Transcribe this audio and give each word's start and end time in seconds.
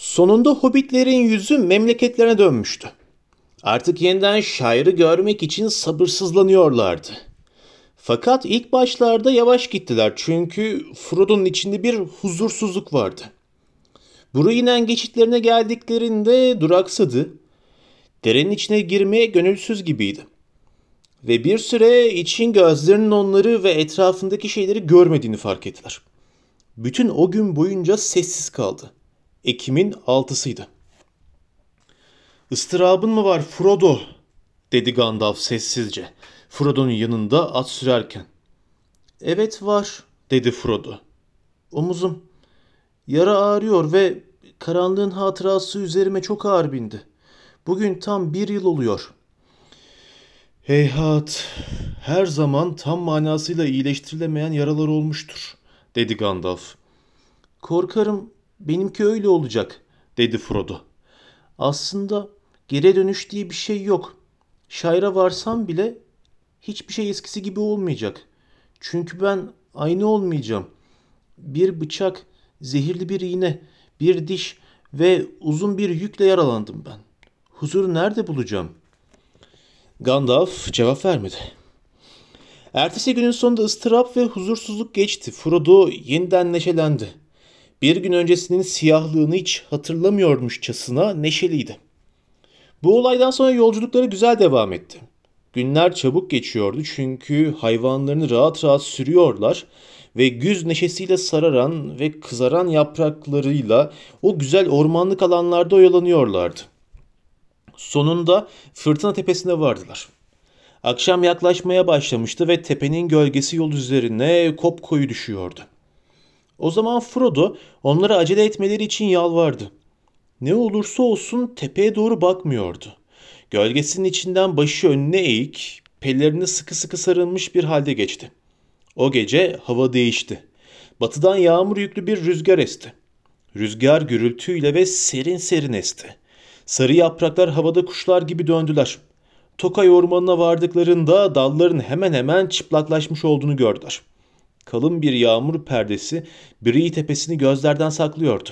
Sonunda 0.00 0.50
hobbitlerin 0.50 1.20
yüzü 1.20 1.58
memleketlerine 1.58 2.38
dönmüştü. 2.38 2.90
Artık 3.62 4.02
yeniden 4.02 4.40
şairi 4.40 4.96
görmek 4.96 5.42
için 5.42 5.68
sabırsızlanıyorlardı. 5.68 7.08
Fakat 7.96 8.44
ilk 8.44 8.72
başlarda 8.72 9.30
yavaş 9.30 9.66
gittiler 9.66 10.12
çünkü 10.16 10.84
Frodo'nun 10.94 11.44
içinde 11.44 11.82
bir 11.82 11.94
huzursuzluk 11.94 12.94
vardı. 12.94 13.22
Buru 14.34 14.52
inen 14.52 14.86
geçitlerine 14.86 15.38
geldiklerinde 15.38 16.60
duraksadı. 16.60 17.28
Derenin 18.24 18.50
içine 18.50 18.80
girmeye 18.80 19.26
gönülsüz 19.26 19.84
gibiydi. 19.84 20.26
Ve 21.24 21.44
bir 21.44 21.58
süre 21.58 22.08
için 22.08 22.52
gözlerinin 22.52 23.10
onları 23.10 23.62
ve 23.62 23.70
etrafındaki 23.70 24.48
şeyleri 24.48 24.86
görmediğini 24.86 25.36
fark 25.36 25.66
ettiler. 25.66 26.00
Bütün 26.76 27.08
o 27.08 27.30
gün 27.30 27.56
boyunca 27.56 27.96
sessiz 27.96 28.50
kaldı. 28.50 28.92
Ekim'in 29.44 29.94
altısıydı. 30.06 30.68
Istırabın 32.50 33.10
mı 33.10 33.24
var 33.24 33.42
Frodo? 33.42 34.00
dedi 34.72 34.94
Gandalf 34.94 35.38
sessizce. 35.38 36.10
Frodo'nun 36.48 36.90
yanında 36.90 37.54
at 37.54 37.70
sürerken. 37.70 38.26
Evet 39.20 39.62
var 39.62 40.04
dedi 40.30 40.50
Frodo. 40.50 40.94
Omuzum. 41.72 42.22
Yara 43.06 43.38
ağrıyor 43.38 43.92
ve 43.92 44.24
karanlığın 44.58 45.10
hatırası 45.10 45.78
üzerime 45.78 46.22
çok 46.22 46.46
ağır 46.46 46.72
bindi. 46.72 47.02
Bugün 47.66 48.00
tam 48.00 48.34
bir 48.34 48.48
yıl 48.48 48.64
oluyor. 48.64 49.14
Heyhat, 50.62 51.44
her 52.00 52.26
zaman 52.26 52.76
tam 52.76 53.00
manasıyla 53.00 53.64
iyileştirilemeyen 53.64 54.52
yaralar 54.52 54.88
olmuştur, 54.88 55.56
dedi 55.94 56.16
Gandalf. 56.16 56.74
Korkarım 57.62 58.30
benimki 58.60 59.04
öyle 59.04 59.28
olacak, 59.28 59.80
dedi 60.16 60.38
Frodo. 60.38 60.80
Aslında 61.58 62.28
geri 62.68 62.96
dönüş 62.96 63.30
diye 63.30 63.50
bir 63.50 63.54
şey 63.54 63.82
yok. 63.82 64.16
Şaira 64.68 65.14
varsam 65.14 65.68
bile 65.68 65.98
hiçbir 66.62 66.92
şey 66.92 67.10
eskisi 67.10 67.42
gibi 67.42 67.60
olmayacak. 67.60 68.20
Çünkü 68.80 69.20
ben 69.20 69.52
aynı 69.74 70.06
olmayacağım. 70.06 70.66
Bir 71.38 71.80
bıçak, 71.80 72.26
zehirli 72.60 73.08
bir 73.08 73.20
iğne, 73.20 73.62
bir 74.00 74.28
diş 74.28 74.58
ve 74.94 75.26
uzun 75.40 75.78
bir 75.78 75.90
yükle 75.90 76.24
yaralandım 76.24 76.84
ben. 76.86 76.98
Huzuru 77.50 77.94
nerede 77.94 78.26
bulacağım? 78.26 78.68
Gandalf 80.00 80.72
cevap 80.72 81.04
vermedi. 81.04 81.36
Ertesi 82.74 83.14
günün 83.14 83.30
sonunda 83.30 83.62
ıstırap 83.62 84.16
ve 84.16 84.24
huzursuzluk 84.24 84.94
geçti. 84.94 85.30
Frodo 85.30 85.88
yeniden 85.88 86.52
neşelendi. 86.52 87.19
Bir 87.82 87.96
gün 87.96 88.12
öncesinin 88.12 88.62
siyahlığını 88.62 89.34
hiç 89.34 89.62
hatırlamıyormuşçasına 89.70 91.14
neşeliydi. 91.14 91.76
Bu 92.82 92.98
olaydan 92.98 93.30
sonra 93.30 93.50
yolculukları 93.50 94.06
güzel 94.06 94.38
devam 94.38 94.72
etti. 94.72 94.98
Günler 95.52 95.94
çabuk 95.94 96.30
geçiyordu 96.30 96.82
çünkü 96.94 97.54
hayvanlarını 97.58 98.30
rahat 98.30 98.64
rahat 98.64 98.82
sürüyorlar 98.82 99.64
ve 100.16 100.28
güz 100.28 100.64
neşesiyle 100.64 101.16
sararan 101.16 102.00
ve 102.00 102.20
kızaran 102.20 102.68
yapraklarıyla 102.68 103.92
o 104.22 104.38
güzel 104.38 104.68
ormanlık 104.68 105.22
alanlarda 105.22 105.76
oyalanıyorlardı. 105.76 106.60
Sonunda 107.76 108.48
fırtına 108.74 109.12
tepesine 109.12 109.58
vardılar. 109.58 110.08
Akşam 110.82 111.24
yaklaşmaya 111.24 111.86
başlamıştı 111.86 112.48
ve 112.48 112.62
tepenin 112.62 113.08
gölgesi 113.08 113.56
yol 113.56 113.72
üzerine 113.72 114.56
kop 114.56 114.82
koyu 114.82 115.08
düşüyordu. 115.08 115.60
O 116.60 116.70
zaman 116.70 117.00
Frodo 117.00 117.56
onlara 117.82 118.16
acele 118.16 118.44
etmeleri 118.44 118.84
için 118.84 119.04
yalvardı. 119.04 119.72
Ne 120.40 120.54
olursa 120.54 121.02
olsun 121.02 121.52
tepeye 121.56 121.94
doğru 121.94 122.20
bakmıyordu. 122.20 122.96
Gölgesinin 123.50 124.08
içinden 124.08 124.56
başı 124.56 124.88
önüne 124.88 125.20
eğik, 125.20 125.82
pellerini 126.00 126.46
sıkı 126.46 126.74
sıkı 126.74 126.96
sarılmış 126.96 127.54
bir 127.54 127.64
halde 127.64 127.92
geçti. 127.92 128.32
O 128.96 129.12
gece 129.12 129.56
hava 129.62 129.92
değişti. 129.92 130.44
Batıdan 131.00 131.36
yağmur 131.36 131.76
yüklü 131.76 132.06
bir 132.06 132.24
rüzgar 132.24 132.58
esti. 132.58 132.92
Rüzgar 133.56 134.02
gürültüyle 134.02 134.74
ve 134.74 134.86
serin 134.86 135.36
serin 135.36 135.72
esti. 135.72 136.16
Sarı 136.66 136.92
yapraklar 136.92 137.50
havada 137.50 137.84
kuşlar 137.84 138.22
gibi 138.22 138.46
döndüler. 138.46 138.98
Tokay 139.58 139.90
ormanına 139.90 140.38
vardıklarında 140.38 141.34
dalların 141.34 141.80
hemen 141.80 142.12
hemen 142.12 142.46
çıplaklaşmış 142.46 143.24
olduğunu 143.24 143.56
gördüler. 143.56 144.00
Kalın 144.70 145.02
bir 145.02 145.12
yağmur 145.12 145.64
perdesi 145.64 146.26
Bree 146.62 146.92
tepesini 146.92 147.38
gözlerden 147.38 147.90
saklıyordu. 147.90 148.48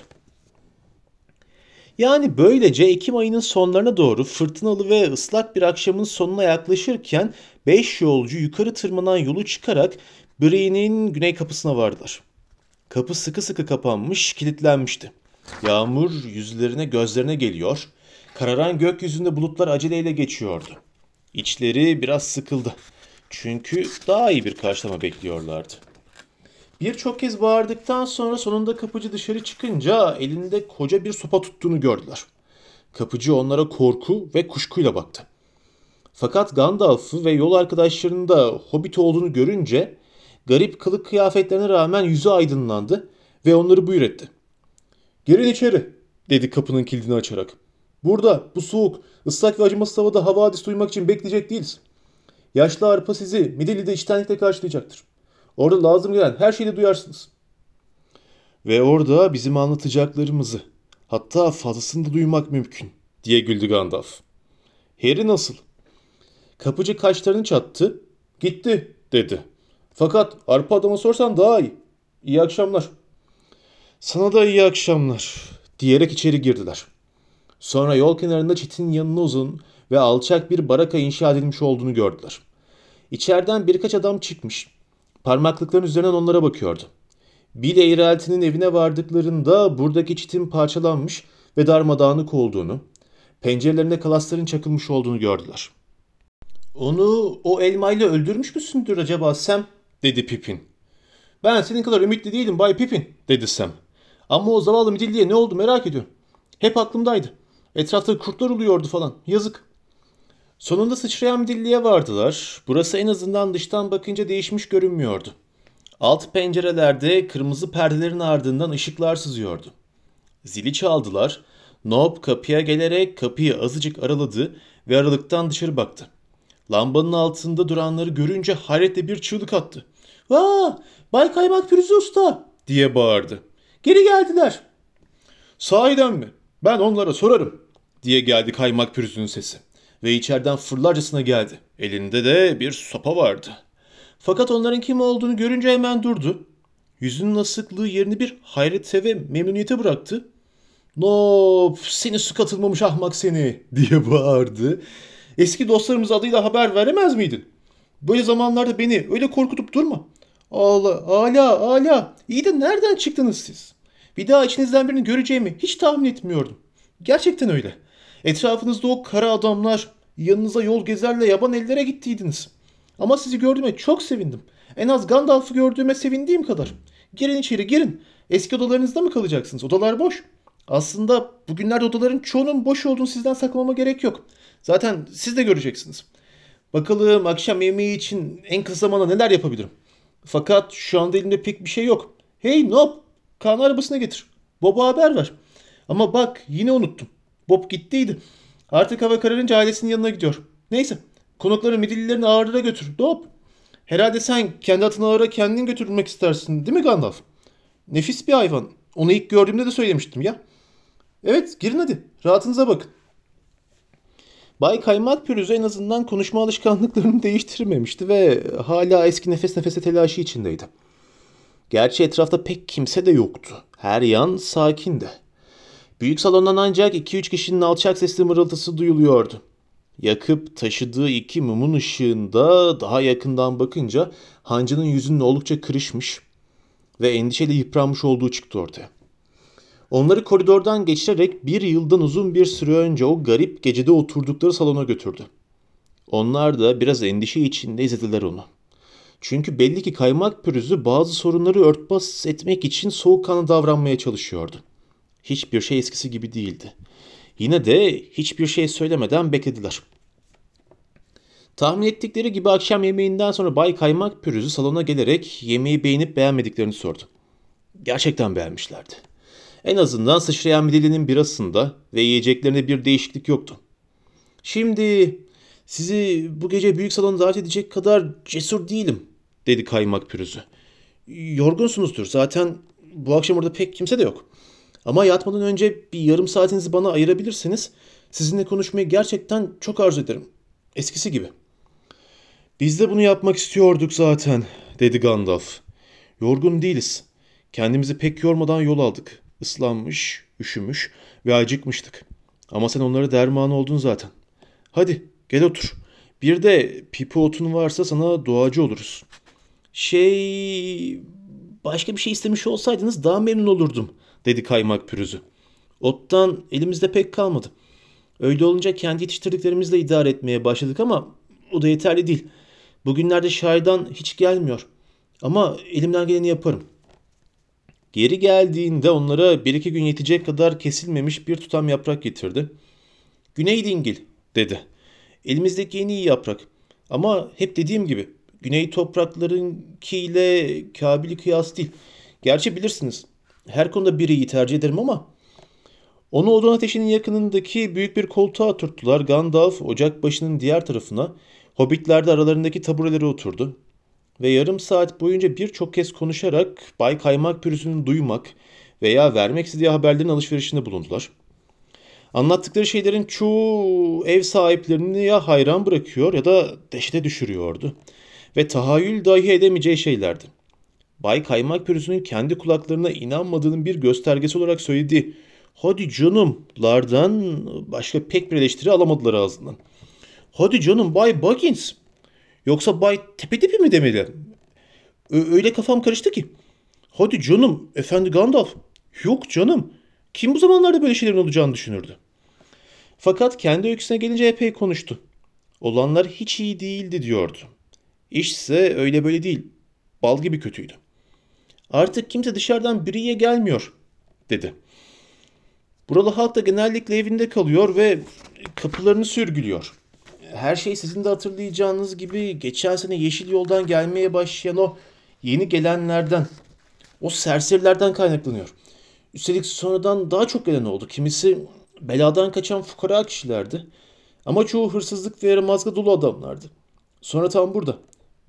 Yani 1.99 2.39
böylece 2.39 2.85
Ekim 2.85 3.17
ayının 3.17 3.41
sonlarına 3.41 3.97
doğru 3.97 4.25
fırtınalı 4.25 4.91
ve 4.91 5.13
ıslak 5.13 5.57
bir 5.57 5.63
akşamın 5.63 6.05
sonuna 6.05 6.43
yaklaşırken 6.43 7.35
beş 7.67 8.01
yolcu 8.01 8.39
yukarı 8.39 8.75
tırmanan 8.75 9.17
yolu 9.17 9.45
çıkarak 9.45 9.95
Bree'nin 10.41 11.13
güney 11.13 11.35
kapısına 11.35 11.77
vardılar. 11.77 12.21
Kapı 12.89 13.15
sıkı 13.15 13.43
sıkı 13.43 13.67
kapanmış, 13.67 14.33
kilitlenmişti. 14.33 15.13
Yağmur 15.67 16.11
yüzlerine 16.25 16.85
gözlerine 16.85 17.35
geliyor. 17.35 17.89
Kararan 18.35 18.79
gökyüzünde 18.79 19.37
bulutlar 19.37 19.69
aceleyle 19.69 20.13
geçiyordu. 20.13 20.71
İçleri 21.35 22.03
biraz 22.03 22.23
sıkıldı. 22.23 22.75
Çünkü 23.31 23.85
daha 24.07 24.31
iyi 24.31 24.45
bir 24.45 24.55
karşılama 24.55 25.01
bekliyorlardı. 25.01 25.88
Birçok 26.81 27.21
kez 27.21 27.41
bağırdıktan 27.41 28.05
sonra 28.05 28.39
sonunda 28.39 28.77
kapıcı 28.77 29.13
dışarı 29.13 29.45
çıkınca 29.45 30.17
elinde 30.21 30.69
koca 30.69 31.05
bir 31.05 31.13
sopa 31.13 31.41
tuttuğunu 31.41 31.81
gördüler. 31.81 32.25
Kapıcı 32.93 33.35
onlara 33.35 33.69
korku 33.69 34.29
ve 34.35 34.49
kuşkuyla 34.49 34.95
baktı. 34.95 35.27
Fakat 36.13 36.57
Gandalf'ı 36.57 37.25
ve 37.25 37.33
yol 37.33 37.53
arkadaşlarının 37.53 38.29
da 38.29 38.47
hobbit 38.47 38.99
olduğunu 38.99 39.33
görünce 39.33 39.97
garip 40.47 40.81
kılık 40.81 41.07
kıyafetlerine 41.07 41.69
rağmen 41.69 42.03
yüzü 42.03 42.29
aydınlandı 42.29 43.09
ve 43.47 43.55
onları 43.55 43.87
buyur 43.87 44.03
etti. 44.03 44.29
Girin 45.25 45.49
içeri 45.49 45.91
dedi 46.31 46.51
kapının 46.51 46.85
kilidini 46.85 47.15
açarak. 47.15 47.51
Burada 48.05 48.45
bu 48.57 48.61
soğuk, 48.61 49.01
ıslak 49.27 49.61
ve 49.61 49.65
acımasız 49.65 49.99
havada 49.99 50.27
havadis 50.27 50.67
duymak 50.67 50.89
için 50.89 51.09
bekleyecek 51.09 51.51
değiliz. 51.51 51.81
Yaşlı 52.55 52.89
arpa 52.89 53.15
sizi 53.15 53.55
Midilli'de 53.59 53.93
içtenlikle 53.93 54.39
karşılayacaktır. 54.39 55.08
Orada 55.59 55.83
lazım 55.83 56.13
gelen 56.13 56.37
her 56.39 56.53
şeyi 56.53 56.67
de 56.67 56.77
duyarsınız. 56.77 57.29
Ve 58.67 58.83
orada 58.83 59.33
bizim 59.33 59.57
anlatacaklarımızı, 59.57 60.61
hatta 61.09 61.51
fazlasını 61.51 62.07
da 62.09 62.13
duymak 62.13 62.51
mümkün, 62.51 62.91
diye 63.25 63.41
güldü 63.41 63.69
Gandalf. 63.69 64.21
Harry 65.03 65.27
nasıl? 65.27 65.55
Kapıcı 66.59 66.97
kaşlarını 66.97 67.45
çattı. 67.45 68.01
Gitti, 68.41 68.95
dedi. 69.13 69.43
Fakat 69.95 70.37
arpa 70.49 70.77
adama 70.77 70.97
sorsan 70.97 71.37
daha 71.37 71.61
iyi. 71.61 71.75
İyi 72.25 72.43
akşamlar. 72.43 72.89
Sana 74.01 74.33
da 74.33 74.45
iyi 74.45 74.63
akşamlar, 74.63 75.51
diyerek 75.79 76.13
içeri 76.13 76.41
girdiler. 76.41 76.85
Sonra 77.61 77.95
yol 77.95 78.19
kenarında 78.19 78.57
çitin 78.57 78.93
yanına 78.93 79.21
uzun 79.21 79.61
ve 79.91 79.99
alçak 79.99 80.51
bir 80.51 80.69
baraka 80.69 80.99
inşa 80.99 81.31
edilmiş 81.31 81.63
olduğunu 81.63 81.95
gördüler. 81.95 82.41
İçeriden 83.11 83.67
birkaç 83.67 83.95
adam 83.95 84.19
çıkmış. 84.19 84.78
Parmaklıkların 85.29 85.87
üzerinden 85.87 86.13
onlara 86.13 86.43
bakıyordu. 86.43 86.83
Bill 87.55 87.77
Eğrelti'nin 87.77 88.43
evine 88.43 88.73
vardıklarında 88.73 89.79
buradaki 89.79 90.17
çitin 90.17 90.47
parçalanmış 90.47 91.25
ve 91.57 91.67
darmadağınık 91.67 92.35
olduğunu, 92.35 92.81
pencerelerinde 93.41 94.01
kalasların 94.01 94.45
çakılmış 94.45 94.91
olduğunu 94.91 95.19
gördüler. 95.19 95.71
Onu 96.75 97.41
o 97.45 97.61
elmayla 97.61 98.09
öldürmüş 98.09 98.55
müsündür 98.55 98.99
acaba 98.99 99.35
Sam? 99.35 99.67
dedi 100.03 100.27
Pippin. 100.27 100.61
Ben 101.45 101.63
senin 101.63 101.83
kadar 101.83 102.01
ümitli 102.01 102.33
değilim 102.33 102.59
Bay 102.59 102.77
Pippin, 102.77 103.15
dedi 103.29 103.47
Sam. 103.47 103.71
Ama 104.29 104.53
o 104.53 104.61
zavallı 104.61 104.93
midilliye 104.93 105.29
ne 105.29 105.35
oldu 105.35 105.55
merak 105.55 105.87
ediyorum. 105.87 106.11
Hep 106.59 106.77
aklımdaydı. 106.77 107.35
Etrafta 107.75 108.19
kurtlar 108.19 108.51
uluyordu 108.51 108.89
falan. 108.89 109.15
Yazık. 109.27 109.68
Sonunda 110.59 110.97
sıçrayan 110.97 111.41
midilliye 111.41 111.85
vardılar. 111.85 112.63
Burası 112.67 112.99
en 112.99 113.07
azından 113.07 113.55
dıştan 113.55 113.91
bakınca 113.91 114.29
değişmiş 114.29 114.69
görünmüyordu. 114.69 115.29
Alt 116.01 116.33
pencerelerde 116.33 117.27
kırmızı 117.27 117.71
perdelerin 117.71 118.21
ardından 118.21 118.71
ışıklar 118.71 119.17
sızıyordu. 119.17 119.67
Zili 120.45 120.73
çaldılar. 120.73 121.41
Nob 121.85 122.21
kapıya 122.21 122.61
gelerek 122.61 123.19
kapıyı 123.19 123.61
azıcık 123.61 124.03
araladı 124.03 124.57
ve 124.89 124.97
aralıktan 124.97 125.51
dışarı 125.51 125.77
baktı. 125.77 126.07
Lambanın 126.71 127.13
altında 127.13 127.69
duranları 127.69 128.11
görünce 128.11 128.55
hayretle 128.55 129.09
bir 129.09 129.21
çığlık 129.21 129.53
attı. 129.53 129.87
''Vaa! 130.31 130.79
Bay 131.13 131.33
Kaymak 131.33 131.71
Pürüzü 131.71 131.95
Usta!'' 131.95 132.49
diye 132.67 132.95
bağırdı. 132.95 133.43
''Geri 133.83 134.05
geldiler!'' 134.05 134.63
''Sahiden 135.59 136.13
mi? 136.13 136.31
Ben 136.65 136.79
onlara 136.79 137.13
sorarım!'' 137.13 137.63
diye 138.03 138.21
geldi 138.21 138.53
Kaymak 138.53 138.95
Pürüzü'nün 138.95 139.27
sesi. 139.27 139.59
Ve 140.03 140.13
içeriden 140.13 140.57
fırlarcasına 140.57 141.21
geldi. 141.21 141.61
Elinde 141.79 142.25
de 142.25 142.61
bir 142.61 142.73
sopa 142.73 143.17
vardı. 143.17 143.51
Fakat 144.19 144.51
onların 144.51 144.81
kim 144.81 145.01
olduğunu 145.01 145.37
görünce 145.37 145.73
hemen 145.73 146.03
durdu. 146.03 146.47
Yüzünün 147.01 147.35
asıklığı 147.35 147.89
yerini 147.89 148.21
bir 148.21 148.37
hayrete 148.43 149.05
ve 149.05 149.15
memnuniyete 149.15 149.79
bıraktı. 149.79 150.29
Nop 150.97 151.79
seni 151.79 152.19
su 152.19 152.35
katılmamış 152.35 152.83
ahmak 152.83 153.17
seni 153.17 153.63
diye 153.75 154.11
bağırdı. 154.11 154.81
Eski 155.39 155.69
dostlarımız 155.69 156.13
adıyla 156.13 156.45
haber 156.45 156.75
veremez 156.75 157.15
miydin? 157.15 157.45
Böyle 158.03 158.23
zamanlarda 158.23 158.79
beni 158.79 159.07
öyle 159.11 159.31
korkutup 159.31 159.73
durma. 159.73 160.07
Allah, 160.51 161.07
ala, 161.07 161.59
ala. 161.59 162.17
İyi 162.29 162.45
de 162.45 162.61
nereden 162.61 162.97
çıktınız 162.97 163.41
siz? 163.41 163.75
Bir 164.17 164.29
daha 164.29 164.45
içinizden 164.45 164.89
birini 164.89 165.05
göreceğimi 165.05 165.57
hiç 165.59 165.77
tahmin 165.77 166.11
etmiyordum. 166.11 166.59
Gerçekten 167.03 167.51
öyle. 167.51 167.75
Etrafınızda 168.25 168.89
o 168.89 169.03
kara 169.03 169.33
adamlar, 169.33 169.89
yanınıza 170.17 170.63
yol 170.63 170.85
gezerle 170.85 171.27
yaban 171.27 171.53
ellere 171.53 171.83
gittiydiniz. 171.83 172.49
Ama 172.99 173.17
sizi 173.17 173.39
gördüğüme 173.39 173.77
çok 173.77 174.03
sevindim. 174.03 174.43
En 174.77 174.89
az 174.89 175.07
Gandalf'ı 175.07 175.55
gördüğüme 175.55 175.95
sevindiğim 175.95 176.43
kadar. 176.43 176.75
Girin 177.15 177.37
içeri 177.37 177.67
girin. 177.67 178.03
Eski 178.31 178.57
odalarınızda 178.57 179.01
mı 179.01 179.11
kalacaksınız? 179.11 179.65
Odalar 179.65 179.99
boş. 179.99 180.25
Aslında 180.69 181.31
bugünlerde 181.49 181.85
odaların 181.85 182.19
çoğunun 182.19 182.65
boş 182.65 182.87
olduğunu 182.87 183.07
sizden 183.07 183.35
saklamama 183.35 183.73
gerek 183.73 184.05
yok. 184.05 184.27
Zaten 184.63 185.07
siz 185.13 185.37
de 185.37 185.43
göreceksiniz. 185.43 186.05
Bakalım 186.73 187.27
akşam 187.27 187.63
yemeği 187.63 187.97
için 187.97 188.41
en 188.49 188.65
kısa 188.65 188.79
zamanda 188.79 189.07
neler 189.07 189.31
yapabilirim. 189.31 189.71
Fakat 190.25 190.73
şu 190.73 191.01
anda 191.01 191.19
elimde 191.19 191.43
pek 191.43 191.65
bir 191.65 191.69
şey 191.69 191.85
yok. 191.85 192.15
Hey 192.39 192.71
Nob, 192.71 192.91
Kaan 193.39 193.59
arabasına 193.59 193.97
getir. 193.97 194.27
Bob'a 194.63 194.87
haber 194.87 195.17
ver. 195.17 195.33
Ama 195.89 196.13
bak 196.13 196.45
yine 196.49 196.73
unuttum. 196.73 197.09
Bob 197.49 197.71
gittiydi. 197.71 198.19
Artık 198.71 199.03
hava 199.03 199.21
kararınca 199.21 199.57
ailesinin 199.57 199.91
yanına 199.91 200.11
gidiyor. 200.11 200.43
Neyse 200.71 200.99
konukları 201.39 201.79
midillilerini 201.79 202.27
ağırlara 202.27 202.59
götür. 202.59 202.93
Nob. 202.99 203.25
Herhalde 203.87 204.21
sen 204.21 204.61
kendi 204.61 204.85
atını 204.85 205.07
ağıra 205.07 205.31
kendin 205.31 205.67
götürmek 205.67 206.09
istersin 206.09 206.67
değil 206.67 206.77
mi 206.77 206.83
Gandalf? 206.83 207.21
Nefis 207.89 208.29
bir 208.29 208.33
hayvan. 208.33 208.71
Onu 208.97 209.13
ilk 209.13 209.31
gördüğümde 209.31 209.67
de 209.67 209.71
söylemiştim 209.71 210.23
ya. 210.23 210.43
Evet 211.25 211.61
girin 211.61 211.79
hadi. 211.79 212.05
Rahatınıza 212.27 212.69
bakın. 212.69 212.91
Bay 214.61 214.81
Kaymak 214.81 215.27
Pürüzü 215.27 215.55
en 215.55 215.63
azından 215.63 216.07
konuşma 216.07 216.43
alışkanlıklarını 216.43 217.23
değiştirmemişti 217.23 218.09
ve 218.09 218.43
hala 218.67 219.07
eski 219.07 219.31
nefes 219.31 219.57
nefese 219.57 219.81
telaşı 219.81 220.21
içindeydi. 220.21 220.65
Gerçi 221.71 222.05
etrafta 222.05 222.45
pek 222.45 222.69
kimse 222.69 223.07
de 223.07 223.11
yoktu. 223.11 223.55
Her 223.77 224.03
yan 224.03 224.37
sakindi. 224.37 225.09
Büyük 226.01 226.21
salondan 226.21 226.57
ancak 226.57 226.95
2-3 226.95 227.31
kişinin 227.31 227.61
alçak 227.61 227.99
sesli 227.99 228.25
mırıltısı 228.25 228.79
duyuluyordu. 228.79 229.43
Yakıp 230.03 230.57
taşıdığı 230.57 231.09
iki 231.09 231.41
mumun 231.41 231.73
ışığında 231.73 232.81
daha 232.81 233.01
yakından 233.01 233.59
bakınca 233.59 234.11
hancının 234.43 234.85
yüzünün 234.85 235.21
oldukça 235.21 235.61
kırışmış 235.61 236.21
ve 237.01 237.09
endişeyle 237.11 237.55
yıpranmış 237.55 238.05
olduğu 238.05 238.31
çıktı 238.31 238.61
ortaya. 238.61 238.91
Onları 239.91 240.25
koridordan 240.25 240.85
geçirerek 240.85 241.47
bir 241.47 241.63
yıldan 241.63 242.01
uzun 242.01 242.35
bir 242.35 242.45
süre 242.45 242.77
önce 242.77 243.05
o 243.05 243.23
garip 243.23 243.63
gecede 243.63 243.93
oturdukları 243.93 244.53
salona 244.53 244.83
götürdü. 244.83 245.27
Onlar 246.11 246.59
da 246.59 246.81
biraz 246.81 247.03
endişe 247.03 247.41
içinde 247.41 247.85
izlediler 247.85 248.23
onu. 248.23 248.45
Çünkü 249.21 249.59
belli 249.59 249.83
ki 249.83 249.93
kaymak 249.93 250.45
pürüzü 250.45 250.85
bazı 250.85 251.13
sorunları 251.13 251.65
örtbas 251.65 252.27
etmek 252.27 252.65
için 252.65 252.91
soğukkanlı 252.91 253.49
davranmaya 253.49 253.99
çalışıyordu. 253.99 254.57
Hiçbir 255.31 255.61
şey 255.61 255.79
eskisi 255.79 256.11
gibi 256.11 256.33
değildi. 256.33 256.75
Yine 257.39 257.65
de 257.65 258.03
hiçbir 258.13 258.47
şey 258.47 258.69
söylemeden 258.69 259.33
beklediler. 259.33 259.83
Tahmin 261.57 261.87
ettikleri 261.87 262.33
gibi 262.33 262.51
akşam 262.51 262.85
yemeğinden 262.85 263.33
sonra 263.33 263.57
Bay 263.57 263.75
Kaymak 263.75 264.23
Pürüzü 264.23 264.51
salona 264.51 264.83
gelerek 264.83 265.43
yemeği 265.43 265.85
beğenip 265.85 266.17
beğenmediklerini 266.17 266.73
sordu. 266.73 267.03
Gerçekten 267.83 268.37
beğenmişlerdi. 268.37 268.95
En 269.65 269.77
azından 269.77 270.19
sıçrayan 270.19 270.65
midilinin 270.65 271.09
birasında 271.09 271.77
ve 271.95 272.01
yiyeceklerinde 272.01 272.69
bir 272.69 272.85
değişiklik 272.85 273.29
yoktu. 273.29 273.61
Şimdi 274.43 275.19
sizi 275.67 276.31
bu 276.31 276.49
gece 276.49 276.79
büyük 276.79 276.93
salona 276.93 277.19
davet 277.19 277.37
edecek 277.37 277.73
kadar 277.73 278.07
cesur 278.25 278.69
değilim, 278.69 279.07
dedi 279.47 279.65
kaymak 279.65 280.11
pürüzü. 280.11 280.45
Yorgunsunuzdur 281.17 282.05
zaten 282.07 282.59
bu 282.95 283.15
akşam 283.15 283.37
orada 283.37 283.53
pek 283.53 283.75
kimse 283.75 283.99
de 283.99 284.03
yok. 284.03 284.31
Ama 284.89 285.05
yatmadan 285.05 285.43
önce 285.43 285.81
bir 285.93 286.01
yarım 286.01 286.29
saatinizi 286.29 286.73
bana 286.73 286.91
ayırabilirseniz 286.91 287.71
sizinle 288.11 288.45
konuşmayı 288.45 288.89
gerçekten 288.89 289.51
çok 289.61 289.81
arzu 289.81 290.01
ederim. 290.01 290.29
Eskisi 290.77 291.11
gibi. 291.11 291.27
Biz 292.61 292.81
de 292.81 292.91
bunu 292.91 293.03
yapmak 293.03 293.37
istiyorduk 293.37 293.93
zaten, 293.93 294.45
dedi 294.79 295.01
Gandalf. 295.01 295.61
Yorgun 296.21 296.63
değiliz. 296.63 297.05
Kendimizi 297.53 297.99
pek 297.99 298.23
yormadan 298.25 298.61
yol 298.61 298.79
aldık. 298.79 299.23
Islanmış, 299.41 300.25
üşümüş 300.41 300.93
ve 301.27 301.35
acıkmıştık. 301.35 302.05
Ama 302.51 302.69
sen 302.69 302.81
onlara 302.81 303.11
derman 303.11 303.51
oldun 303.51 303.77
zaten. 303.77 304.11
Hadi 304.73 305.11
gel 305.29 305.43
otur. 305.43 305.73
Bir 306.23 306.43
de 306.43 306.85
pipi 306.93 307.19
otun 307.19 307.55
varsa 307.55 307.85
sana 307.85 308.25
duacı 308.25 308.63
oluruz. 308.63 309.03
Şey... 309.73 311.01
Başka 311.65 311.97
bir 311.97 312.01
şey 312.01 312.13
istemiş 312.13 312.47
olsaydınız 312.47 313.05
daha 313.05 313.21
memnun 313.21 313.47
olurdum, 313.47 313.95
dedi 314.25 314.43
kaymak 314.43 314.89
pürüzü. 314.89 315.21
Ottan 315.81 316.45
elimizde 316.53 316.93
pek 316.93 317.13
kalmadı. 317.13 317.51
Öyle 318.21 318.45
olunca 318.45 318.75
kendi 318.75 319.03
yetiştirdiklerimizle 319.03 319.79
idare 319.79 320.09
etmeye 320.09 320.45
başladık 320.45 320.81
ama 320.81 321.15
o 321.53 321.63
da 321.63 321.69
yeterli 321.69 322.07
değil. 322.07 322.27
Bugünlerde 322.85 323.31
şairdan 323.31 323.89
hiç 323.95 324.17
gelmiyor. 324.17 324.67
Ama 325.23 325.57
elimden 325.73 326.07
geleni 326.07 326.29
yaparım.'' 326.29 326.79
Geri 327.93 328.19
geldiğinde 328.19 328.91
onlara 328.91 329.45
bir 329.45 329.55
iki 329.55 329.73
gün 329.73 329.83
yetecek 329.83 330.27
kadar 330.27 330.59
kesilmemiş 330.59 331.29
bir 331.29 331.37
tutam 331.37 331.69
yaprak 331.69 332.03
getirdi. 332.03 332.49
Güney 333.35 333.65
dingil 333.65 333.97
dedi. 334.37 334.61
Elimizdeki 335.25 335.79
en 335.81 335.89
iyi 335.89 336.07
yaprak. 336.07 336.41
Ama 336.91 337.33
hep 337.37 337.57
dediğim 337.57 337.87
gibi 337.87 338.09
güney 338.41 338.71
topraklarınkiyle 338.71 340.65
kabili 340.73 341.17
kıyas 341.17 341.57
değil. 341.57 341.71
Gerçi 342.23 342.57
bilirsiniz 342.57 343.05
her 343.49 343.71
konuda 343.71 343.99
biri 343.99 344.15
iyi 344.15 344.27
tercih 344.27 344.57
ederim 344.57 344.79
ama 344.79 345.07
onu 346.13 346.31
odun 346.31 346.53
ateşinin 346.53 346.87
yakınındaki 346.87 347.77
büyük 347.77 347.97
bir 347.97 348.07
koltuğa 348.07 348.49
oturttular. 348.49 349.01
Gandalf 349.01 349.63
ocak 349.63 350.03
başının 350.03 350.41
diğer 350.41 350.67
tarafına, 350.67 351.13
hobbitler 351.55 352.07
de 352.07 352.13
aralarındaki 352.13 352.63
taburelere 352.63 353.07
oturdu 353.07 353.57
ve 354.21 354.29
yarım 354.29 354.61
saat 354.61 355.01
boyunca 355.01 355.37
birçok 355.37 355.75
kez 355.75 355.93
konuşarak 355.93 356.63
Bay 356.79 356.99
Kaymak 356.99 357.43
pürüzünü 357.43 357.87
duymak 357.87 358.27
veya 358.83 359.15
vermek 359.15 359.47
istediği 359.47 359.69
haberlerin 359.69 360.09
alışverişinde 360.09 360.67
bulundular. 360.67 361.11
Anlattıkları 362.15 362.67
şeylerin 362.67 363.05
çoğu 363.05 364.07
ev 364.07 364.23
sahiplerini 364.23 365.05
ya 365.05 365.29
hayran 365.29 365.67
bırakıyor 365.67 366.15
ya 366.15 366.25
da 366.25 366.57
dehşete 366.73 367.05
düşürüyordu. 367.05 367.77
Ve 368.37 368.49
tahayyül 368.49 369.05
dahi 369.05 369.33
edemeyeceği 369.33 369.77
şeylerdi. 369.77 370.25
Bay 371.01 371.23
Kaymak 371.23 371.67
pürüzünün 371.67 372.03
kendi 372.03 372.39
kulaklarına 372.39 372.91
inanmadığının 372.91 373.65
bir 373.65 373.75
göstergesi 373.75 374.39
olarak 374.39 374.61
söylediği 374.61 375.15
hadi 375.55 375.89
canımlardan 375.91 377.43
başka 377.73 378.09
pek 378.09 378.33
bir 378.33 378.37
eleştiri 378.37 378.71
alamadılar 378.71 379.15
ağzından. 379.15 379.57
Hadi 380.33 380.61
canım 380.61 380.95
Bay 380.95 381.23
Buggins 381.23 381.73
Yoksa 382.47 382.81
Bay 382.81 383.01
Tepedipi 383.19 383.59
mi 383.59 383.73
demeli? 383.73 384.09
Ö- 385.11 385.33
öyle 385.33 385.53
kafam 385.53 385.83
karıştı 385.83 386.11
ki. 386.11 386.27
Hadi 386.91 387.21
canım 387.21 387.71
efendi 387.77 388.11
Gandalf. 388.11 388.55
Yok 389.05 389.31
canım. 389.31 389.73
Kim 390.15 390.35
bu 390.35 390.39
zamanlarda 390.39 390.83
böyle 390.83 390.95
şeylerin 390.95 391.19
olacağını 391.19 391.55
düşünürdü. 391.55 391.97
Fakat 392.99 393.37
kendi 393.37 393.69
öyküsüne 393.69 393.97
gelince 393.97 394.25
epey 394.25 394.53
konuştu. 394.53 394.99
Olanlar 395.61 396.07
hiç 396.07 396.41
iyi 396.41 396.61
değildi 396.61 397.03
diyordu. 397.03 397.39
İşse 398.11 398.75
öyle 398.77 399.05
böyle 399.05 399.23
değil. 399.23 399.47
Bal 400.03 400.23
gibi 400.23 400.41
kötüydü. 400.41 400.73
Artık 401.71 402.11
kimse 402.11 402.35
dışarıdan 402.35 402.87
biriye 402.87 403.15
gelmiyor 403.15 403.73
dedi. 404.31 404.55
Buralı 405.89 406.11
halk 406.11 406.35
da 406.35 406.41
genellikle 406.41 406.97
evinde 406.97 407.29
kalıyor 407.29 407.77
ve 407.77 408.01
kapılarını 408.55 409.05
sürgülüyor 409.05 409.79
her 410.35 410.57
şey 410.57 410.77
sizin 410.77 411.05
de 411.05 411.09
hatırlayacağınız 411.09 411.97
gibi 411.97 412.39
geçen 412.39 412.77
sene 412.77 412.95
Yeşil 412.95 413.31
Yoldan 413.31 413.67
gelmeye 413.67 414.13
başlayan 414.13 414.57
o 414.57 414.77
yeni 415.23 415.49
gelenlerden, 415.49 416.27
o 417.01 417.11
serserilerden 417.11 417.93
kaynaklanıyor. 417.93 418.55
Üstelik 419.15 419.47
sonradan 419.47 420.11
daha 420.11 420.27
çok 420.27 420.47
gelen 420.47 420.65
oldu. 420.65 420.87
Kimisi 420.87 421.39
beladan 421.81 422.33
kaçan 422.33 422.63
fukara 422.63 423.05
kişilerdi. 423.05 423.67
Ama 424.27 424.47
çoğu 424.47 424.73
hırsızlık 424.75 425.23
ve 425.23 425.29
yaramazlıkla 425.29 425.77
dolu 425.77 425.93
adamlardı. 425.93 426.47
Sonra 427.01 427.29
tam 427.29 427.55
burada. 427.55 427.79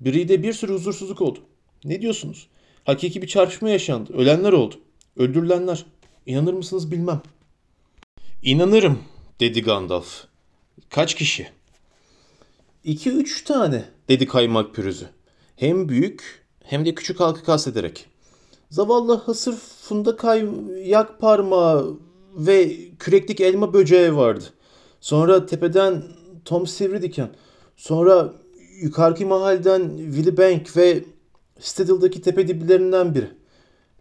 Biri 0.00 0.28
de 0.28 0.42
bir 0.42 0.52
sürü 0.52 0.72
huzursuzluk 0.72 1.20
oldu. 1.20 1.38
Ne 1.84 2.02
diyorsunuz? 2.02 2.48
Hakiki 2.84 3.22
bir 3.22 3.26
çarpışma 3.26 3.70
yaşandı. 3.70 4.12
Ölenler 4.12 4.52
oldu. 4.52 4.74
Öldürülenler. 5.16 5.84
İnanır 6.26 6.52
mısınız 6.52 6.90
bilmem. 6.90 7.22
İnanırım 8.42 8.98
dedi 9.40 9.62
Gandalf. 9.62 10.24
Kaç 10.90 11.14
kişi? 11.14 11.48
İki 12.84 13.10
üç 13.10 13.44
tane 13.44 13.84
dedi 14.08 14.26
kaymak 14.26 14.74
pürüzü. 14.74 15.06
Hem 15.56 15.88
büyük 15.88 16.44
hem 16.64 16.84
de 16.86 16.94
küçük 16.94 17.20
halkı 17.20 17.44
kastederek. 17.44 18.06
Zavallı 18.70 19.14
hasır 19.14 19.54
funda 19.82 20.16
kayyak 20.16 21.20
parmağı 21.20 21.98
ve 22.34 22.76
küreklik 22.98 23.40
elma 23.40 23.72
böceği 23.74 24.16
vardı. 24.16 24.44
Sonra 25.00 25.46
tepeden 25.46 26.02
Tom 26.44 26.66
Sivridiken. 26.66 27.30
Sonra 27.76 28.32
yukarıki 28.82 29.24
mahalleden 29.24 29.96
Willy 29.96 30.36
Bank 30.36 30.76
ve 30.76 31.04
Stedil'daki 31.60 32.22
tepe 32.22 32.48
diblerinden 32.48 33.14
biri. 33.14 33.28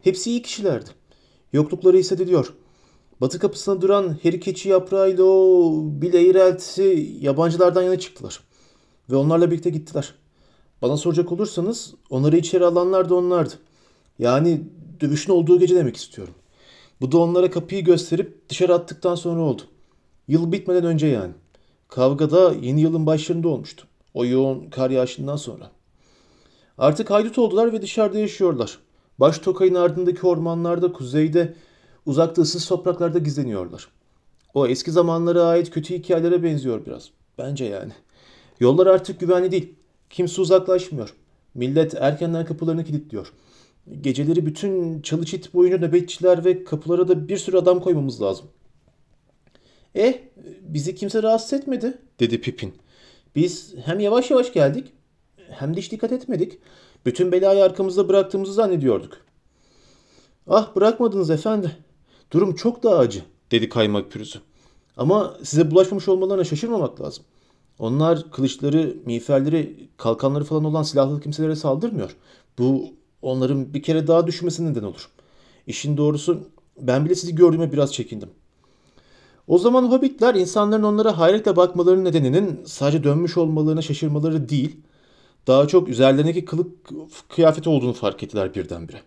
Hepsi 0.01 0.29
iyi 0.29 0.41
kişilerdi. 0.41 0.89
Yoklukları 1.53 1.97
hissediliyor. 1.97 2.53
Batı 3.21 3.39
kapısına 3.39 3.81
duran 3.81 4.17
Harry 4.23 4.39
keçi 4.39 4.69
yaprağıyla 4.69 5.23
o 5.23 5.73
Bill 5.83 6.13
Eğrelt'i 6.13 7.09
yabancılardan 7.21 7.81
yana 7.81 7.99
çıktılar. 7.99 8.39
Ve 9.09 9.15
onlarla 9.15 9.51
birlikte 9.51 9.69
gittiler. 9.69 10.13
Bana 10.81 10.97
soracak 10.97 11.31
olursanız 11.31 11.93
onları 12.09 12.37
içeri 12.37 12.65
alanlar 12.65 13.09
da 13.09 13.15
onlardı. 13.15 13.53
Yani 14.19 14.61
dövüşün 15.01 15.33
olduğu 15.33 15.59
gece 15.59 15.75
demek 15.75 15.95
istiyorum. 15.95 16.33
Bu 17.01 17.11
da 17.11 17.17
onlara 17.17 17.51
kapıyı 17.51 17.83
gösterip 17.83 18.49
dışarı 18.49 18.73
attıktan 18.73 19.15
sonra 19.15 19.41
oldu. 19.41 19.61
Yıl 20.27 20.51
bitmeden 20.51 20.85
önce 20.85 21.07
yani. 21.07 21.33
Kavga 21.87 22.31
da 22.31 22.53
yeni 22.61 22.81
yılın 22.81 23.05
başlarında 23.05 23.47
olmuştu. 23.47 23.87
O 24.13 24.25
yoğun 24.25 24.69
kar 24.69 24.89
yağışından 24.89 25.35
sonra. 25.35 25.71
Artık 26.79 27.09
haydut 27.09 27.37
oldular 27.37 27.73
ve 27.73 27.81
dışarıda 27.81 28.19
yaşıyorlar. 28.19 28.79
Baş 29.19 29.39
Tokay'ın 29.39 29.75
ardındaki 29.75 30.27
ormanlarda, 30.27 30.91
kuzeyde, 30.93 31.53
uzakta 32.05 32.41
ıssız 32.41 32.65
topraklarda 32.67 33.19
gizleniyorlar. 33.19 33.87
O 34.53 34.67
eski 34.67 34.91
zamanlara 34.91 35.43
ait 35.43 35.71
kötü 35.71 35.93
hikayelere 35.93 36.43
benziyor 36.43 36.85
biraz. 36.85 37.09
Bence 37.37 37.65
yani. 37.65 37.91
Yollar 38.59 38.87
artık 38.87 39.19
güvenli 39.19 39.51
değil. 39.51 39.75
Kimse 40.09 40.41
uzaklaşmıyor. 40.41 41.13
Millet 41.53 41.93
erkenden 41.95 42.45
kapılarını 42.45 42.83
kilitliyor. 42.83 43.33
Geceleri 44.01 44.45
bütün 44.45 45.01
çalı 45.01 45.25
çit 45.25 45.53
boyunca 45.53 45.77
nöbetçiler 45.77 46.45
ve 46.45 46.63
kapılara 46.63 47.07
da 47.07 47.27
bir 47.27 47.37
sürü 47.37 47.57
adam 47.57 47.79
koymamız 47.79 48.21
lazım. 48.21 48.45
Eh, 49.95 50.13
bizi 50.61 50.95
kimse 50.95 51.23
rahatsız 51.23 51.53
etmedi, 51.53 51.97
dedi 52.19 52.41
Pipin. 52.41 52.73
Biz 53.35 53.73
hem 53.85 53.99
yavaş 53.99 54.31
yavaş 54.31 54.53
geldik, 54.53 54.93
hem 55.51 55.75
de 55.75 55.79
hiç 55.81 55.91
dikkat 55.91 56.11
etmedik. 56.11 56.59
Bütün 57.05 57.31
belayı 57.31 57.63
arkamızda 57.63 58.09
bıraktığımızı 58.09 58.53
zannediyorduk. 58.53 59.17
Ah 60.47 60.75
bırakmadınız 60.75 61.29
efendi. 61.29 61.77
Durum 62.31 62.55
çok 62.55 62.83
daha 62.83 62.97
acı, 62.97 63.23
dedi 63.51 63.69
kaymak 63.69 64.11
pürüzü. 64.11 64.39
Ama 64.97 65.37
size 65.43 65.71
bulaşmamış 65.71 66.07
olmalarına 66.07 66.43
şaşırmamak 66.43 67.01
lazım. 67.01 67.23
Onlar 67.79 68.31
kılıçları, 68.31 68.95
miğferleri, 69.05 69.89
kalkanları 69.97 70.43
falan 70.43 70.63
olan 70.63 70.83
silahlı 70.83 71.21
kimselere 71.21 71.55
saldırmıyor. 71.55 72.15
Bu 72.57 72.85
onların 73.21 73.73
bir 73.73 73.83
kere 73.83 74.07
daha 74.07 74.27
düşmesine 74.27 74.71
neden 74.71 74.83
olur. 74.83 75.09
İşin 75.67 75.97
doğrusu 75.97 76.47
ben 76.81 77.05
bile 77.05 77.15
sizi 77.15 77.35
gördüğüme 77.35 77.71
biraz 77.71 77.93
çekindim. 77.93 78.29
O 79.47 79.57
zaman 79.57 79.91
hobbitler 79.91 80.35
insanların 80.35 80.83
onlara 80.83 81.17
hayretle 81.17 81.55
bakmalarının 81.55 82.05
nedeninin 82.05 82.61
sadece 82.65 83.03
dönmüş 83.03 83.37
olmalarına 83.37 83.81
şaşırmaları 83.81 84.49
değil, 84.49 84.77
daha 85.47 85.67
çok 85.67 85.89
üzerlerindeki 85.89 86.45
kılık 86.45 86.89
kıyafet 87.29 87.67
olduğunu 87.67 87.93
fark 87.93 88.23
ettiler 88.23 88.55
birdenbire. 88.55 89.01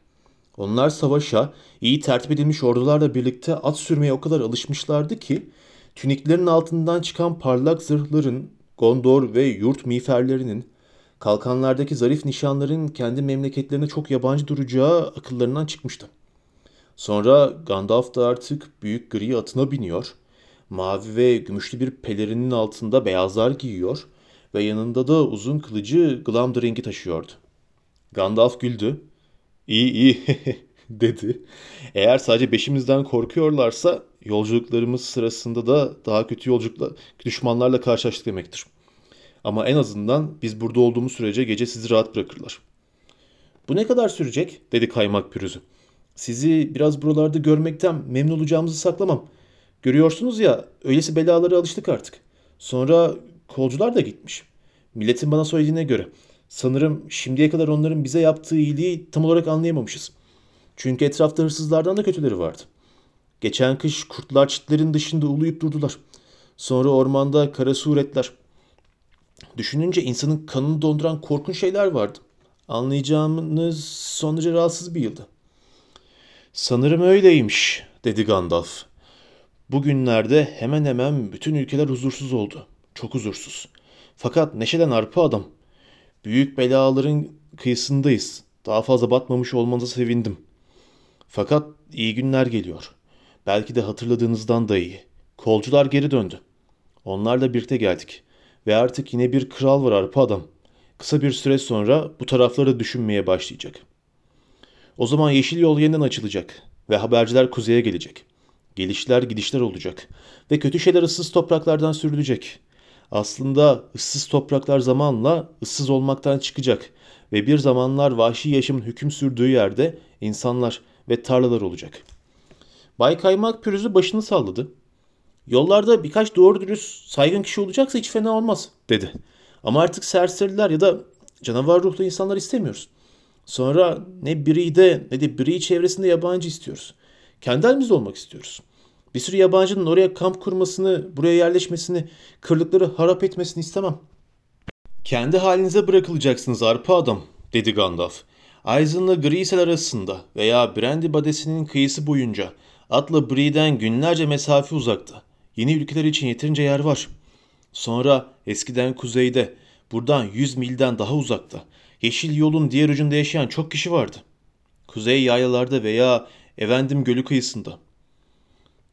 Onlar 0.56 0.90
savaşa, 0.90 1.52
iyi 1.80 2.00
tertip 2.00 2.30
edilmiş 2.30 2.62
ordularla 2.62 3.14
birlikte 3.14 3.54
at 3.54 3.78
sürmeye 3.78 4.12
o 4.12 4.20
kadar 4.20 4.40
alışmışlardı 4.40 5.18
ki, 5.18 5.50
tüniklerin 5.94 6.46
altından 6.46 7.00
çıkan 7.00 7.38
parlak 7.38 7.82
zırhların, 7.82 8.50
gondor 8.78 9.34
ve 9.34 9.44
yurt 9.44 9.86
miğferlerinin, 9.86 10.64
kalkanlardaki 11.18 11.96
zarif 11.96 12.24
nişanların 12.24 12.88
kendi 12.88 13.22
memleketlerine 13.22 13.86
çok 13.86 14.10
yabancı 14.10 14.46
duracağı 14.46 15.06
akıllarından 15.06 15.66
çıkmıştı. 15.66 16.06
Sonra 16.96 17.52
Gandalf 17.66 18.14
da 18.14 18.26
artık 18.26 18.82
büyük 18.82 19.10
gri 19.10 19.36
atına 19.36 19.70
biniyor, 19.70 20.14
mavi 20.70 21.16
ve 21.16 21.36
gümüşlü 21.36 21.80
bir 21.80 21.90
pelerinin 21.90 22.50
altında 22.50 23.04
beyazlar 23.04 23.50
giyiyor 23.50 24.06
ve 24.54 24.62
yanında 24.62 25.06
da 25.06 25.26
uzun 25.26 25.58
kılıcı 25.58 26.22
Glamdring'i 26.24 26.82
taşıyordu. 26.82 27.32
Gandalf 28.12 28.60
güldü. 28.60 29.00
İyi 29.66 29.92
iyi 29.92 30.24
dedi. 30.90 31.42
Eğer 31.94 32.18
sadece 32.18 32.52
beşimizden 32.52 33.04
korkuyorlarsa 33.04 34.02
yolculuklarımız 34.24 35.04
sırasında 35.04 35.66
da 35.66 35.92
daha 36.06 36.26
kötü 36.26 36.50
yolculukla 36.50 36.90
düşmanlarla 37.24 37.80
karşılaştık 37.80 38.26
demektir. 38.26 38.64
Ama 39.44 39.66
en 39.66 39.76
azından 39.76 40.30
biz 40.42 40.60
burada 40.60 40.80
olduğumuz 40.80 41.12
sürece 41.12 41.44
gece 41.44 41.66
sizi 41.66 41.90
rahat 41.90 42.16
bırakırlar. 42.16 42.58
Bu 43.68 43.76
ne 43.76 43.86
kadar 43.86 44.08
sürecek? 44.08 44.60
dedi 44.72 44.88
kaymak 44.88 45.32
pürüzü. 45.32 45.60
Sizi 46.14 46.74
biraz 46.74 47.02
buralarda 47.02 47.38
görmekten 47.38 48.02
memnun 48.08 48.36
olacağımızı 48.38 48.78
saklamam. 48.78 49.26
Görüyorsunuz 49.82 50.40
ya 50.40 50.64
öylesi 50.84 51.16
belalara 51.16 51.56
alıştık 51.56 51.88
artık. 51.88 52.20
Sonra 52.58 53.14
kolcular 53.54 53.94
da 53.94 54.00
gitmiş. 54.00 54.42
Milletin 54.94 55.32
bana 55.32 55.44
söylediğine 55.44 55.84
göre. 55.84 56.08
Sanırım 56.48 57.06
şimdiye 57.08 57.50
kadar 57.50 57.68
onların 57.68 58.04
bize 58.04 58.20
yaptığı 58.20 58.56
iyiliği 58.56 59.10
tam 59.10 59.24
olarak 59.24 59.48
anlayamamışız. 59.48 60.12
Çünkü 60.76 61.04
etrafta 61.04 61.42
hırsızlardan 61.42 61.96
da 61.96 62.02
kötüleri 62.02 62.38
vardı. 62.38 62.62
Geçen 63.40 63.78
kış 63.78 64.04
kurtlar 64.04 64.48
çitlerin 64.48 64.94
dışında 64.94 65.26
uluyup 65.26 65.60
durdular. 65.60 65.96
Sonra 66.56 66.88
ormanda 66.88 67.52
kara 67.52 67.74
suretler. 67.74 68.30
Düşününce 69.56 70.02
insanın 70.02 70.46
kanını 70.46 70.82
donduran 70.82 71.20
korkunç 71.20 71.58
şeyler 71.58 71.86
vardı. 71.86 72.18
Anlayacağınız 72.68 73.84
son 73.84 74.36
derece 74.36 74.52
rahatsız 74.52 74.94
bir 74.94 75.00
yıldı. 75.00 75.26
Sanırım 76.52 77.02
öyleymiş, 77.02 77.82
dedi 78.04 78.24
Gandalf. 78.24 78.84
Bugünlerde 79.70 80.44
hemen 80.58 80.84
hemen 80.84 81.32
bütün 81.32 81.54
ülkeler 81.54 81.88
huzursuz 81.88 82.32
oldu. 82.32 82.66
Çok 82.94 83.14
huzursuz. 83.14 83.68
Fakat 84.16 84.54
neşeden 84.54 84.90
arpa 84.90 85.22
adam. 85.22 85.44
Büyük 86.24 86.58
belaların 86.58 87.28
kıyısındayız. 87.56 88.44
Daha 88.66 88.82
fazla 88.82 89.10
batmamış 89.10 89.54
olmanıza 89.54 89.86
sevindim. 89.86 90.36
Fakat 91.28 91.66
iyi 91.92 92.14
günler 92.14 92.46
geliyor. 92.46 92.94
Belki 93.46 93.74
de 93.74 93.80
hatırladığınızdan 93.80 94.68
da 94.68 94.78
iyi. 94.78 95.00
Kolcular 95.36 95.86
geri 95.86 96.10
döndü. 96.10 96.40
Onlarla 97.04 97.54
birlikte 97.54 97.76
geldik. 97.76 98.22
Ve 98.66 98.76
artık 98.76 99.12
yine 99.12 99.32
bir 99.32 99.50
kral 99.50 99.84
var 99.84 99.92
arpa 99.92 100.22
adam. 100.22 100.42
Kısa 100.98 101.22
bir 101.22 101.32
süre 101.32 101.58
sonra 101.58 102.10
bu 102.20 102.26
tarafları 102.26 102.80
düşünmeye 102.80 103.26
başlayacak. 103.26 103.74
O 104.98 105.06
zaman 105.06 105.30
yeşil 105.30 105.58
yol 105.58 105.78
yeniden 105.78 106.00
açılacak 106.00 106.62
ve 106.90 106.96
haberciler 106.96 107.50
kuzeye 107.50 107.80
gelecek. 107.80 108.24
Gelişler 108.76 109.22
gidişler 109.22 109.60
olacak 109.60 110.08
ve 110.50 110.58
kötü 110.58 110.80
şeyler 110.80 111.02
ıssız 111.02 111.32
topraklardan 111.32 111.92
sürülecek. 111.92 112.60
Aslında 113.12 113.84
ıssız 113.94 114.26
topraklar 114.26 114.80
zamanla 114.80 115.48
ıssız 115.62 115.90
olmaktan 115.90 116.38
çıkacak 116.38 116.90
ve 117.32 117.46
bir 117.46 117.58
zamanlar 117.58 118.10
vahşi 118.10 118.50
yaşamın 118.50 118.82
hüküm 118.82 119.10
sürdüğü 119.10 119.48
yerde 119.48 119.98
insanlar 120.20 120.80
ve 121.08 121.22
tarlalar 121.22 121.60
olacak. 121.60 122.02
Bay 122.98 123.18
Kaymak 123.18 123.64
pürüzü 123.64 123.94
başını 123.94 124.22
salladı. 124.22 124.68
Yollarda 125.46 126.04
birkaç 126.04 126.36
doğru 126.36 126.60
dürüst 126.60 127.08
saygın 127.08 127.42
kişi 127.42 127.60
olacaksa 127.60 127.98
hiç 127.98 128.10
fena 128.10 128.30
olmaz 128.30 128.68
dedi. 128.90 129.12
Ama 129.64 129.80
artık 129.80 130.04
serseriler 130.04 130.70
ya 130.70 130.80
da 130.80 131.00
canavar 131.42 131.82
ruhlu 131.82 132.04
insanlar 132.04 132.36
istemiyoruz. 132.36 132.88
Sonra 133.46 133.98
ne 134.22 134.46
Bri'de 134.46 135.06
ne 135.10 135.20
de 135.20 135.38
Bri 135.38 135.60
çevresinde 135.60 136.08
yabancı 136.08 136.48
istiyoruz. 136.48 136.94
Kendi 137.40 137.66
halimizde 137.66 137.94
olmak 137.94 138.16
istiyoruz. 138.16 138.60
Bir 139.14 139.20
sürü 139.20 139.36
yabancının 139.36 139.86
oraya 139.86 140.14
kamp 140.14 140.40
kurmasını, 140.42 141.16
buraya 141.16 141.34
yerleşmesini, 141.34 142.08
kırlıkları 142.40 142.84
harap 142.84 143.24
etmesini 143.24 143.60
istemem. 143.60 143.98
Kendi 145.04 145.38
halinize 145.38 145.88
bırakılacaksınız 145.88 146.62
arpa 146.62 146.96
adam, 146.96 147.22
dedi 147.52 147.74
Gandalf. 147.74 148.22
Aizen'la 148.64 149.14
Grisel 149.14 149.60
arasında 149.60 150.20
veya 150.36 150.76
Brandy 150.76 151.12
Badesi'nin 151.12 151.64
kıyısı 151.64 152.06
boyunca 152.06 152.52
atla 152.90 153.30
Bree'den 153.30 153.78
günlerce 153.78 154.26
mesafe 154.26 154.74
uzakta. 154.74 155.22
Yeni 155.56 155.74
ülkeler 155.74 156.04
için 156.04 156.26
yeterince 156.26 156.62
yer 156.62 156.80
var. 156.80 157.08
Sonra 157.72 158.26
eskiden 158.46 158.94
kuzeyde, 158.94 159.54
buradan 159.92 160.24
100 160.24 160.56
milden 160.56 160.98
daha 160.98 161.14
uzakta, 161.14 161.64
yeşil 162.02 162.36
yolun 162.36 162.70
diğer 162.70 162.88
ucunda 162.88 163.14
yaşayan 163.14 163.46
çok 163.46 163.70
kişi 163.70 163.92
vardı. 163.92 164.16
Kuzey 164.86 165.22
yaylalarda 165.22 165.82
veya 165.82 166.26
Evendim 166.58 167.04
Gölü 167.04 167.24
kıyısında. 167.24 167.78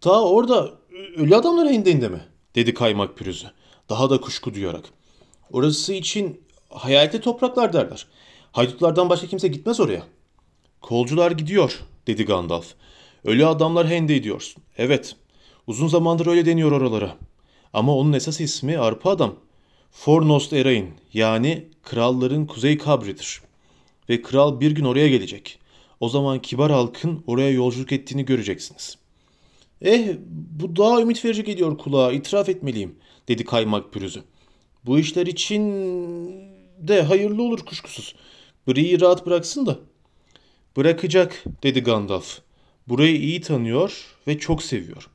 Ta 0.02 0.22
orada 0.22 0.74
ölü 1.16 1.36
adamlar 1.36 1.70
hindeğinde 1.70 2.10
mi? 2.10 2.22
dedi 2.56 2.74
kaymak 2.74 3.18
pürüzü. 3.18 3.48
Daha 3.90 4.10
da 4.10 4.22
kuşku 4.22 4.54
duyarak. 4.54 4.86
Orası 5.52 5.94
için 5.94 6.42
hayaletli 6.70 7.22
topraklar 7.22 7.74
derler. 7.74 8.08
Haydutlardan 8.52 9.10
başka 9.10 9.28
kimse 9.28 9.48
gitmez 9.48 9.80
oraya. 9.80 10.04
Kolcular 10.82 11.32
gidiyor, 11.32 11.80
dedi 12.08 12.26
Gandalf. 12.26 12.74
Ölü 13.24 13.46
adamlar 13.46 13.88
hende 13.88 14.24
diyorsun. 14.24 14.64
Evet, 14.78 15.16
uzun 15.68 15.88
zamandır 15.88 16.28
öyle 16.28 16.46
deniyor 16.46 16.72
oralara. 16.72 17.16
Ama 17.74 17.96
onun 17.96 18.14
esas 18.14 18.42
ismi 18.42 18.78
Arpa 18.78 19.10
Adam. 19.10 19.36
Fornost 19.92 20.54
Erain, 20.54 20.94
yani 21.14 21.68
kralların 21.84 22.46
kuzey 22.46 22.78
kabridir. 22.78 23.42
Ve 24.10 24.22
kral 24.22 24.60
bir 24.60 24.72
gün 24.72 24.86
oraya 24.86 25.10
gelecek. 25.10 25.60
O 26.00 26.10
zaman 26.10 26.40
kibar 26.42 26.72
halkın 26.72 27.24
oraya 27.28 27.52
yolculuk 27.52 27.92
ettiğini 27.92 28.26
göreceksiniz. 28.26 28.99
Eh 29.82 30.16
bu 30.60 30.76
daha 30.76 31.02
ümit 31.02 31.26
verici 31.26 31.44
geliyor 31.44 31.78
kulağa 31.78 32.12
itiraf 32.12 32.50
etmeliyim 32.50 32.96
dedi 33.28 33.46
kaymak 33.46 33.94
pürüzü. 33.94 34.24
Bu 34.86 35.00
işler 35.00 35.28
için 35.28 35.64
de 36.80 37.02
hayırlı 37.02 37.44
olur 37.44 37.60
kuşkusuz. 37.60 38.16
Bri'yi 38.68 39.02
rahat 39.02 39.26
bıraksın 39.26 39.66
da. 39.66 39.80
Bırakacak 40.78 41.44
dedi 41.64 41.84
Gandalf. 41.84 42.40
Burayı 42.88 43.16
iyi 43.22 43.42
tanıyor 43.42 44.16
ve 44.28 44.40
çok 44.40 44.64
seviyor. 44.64 45.10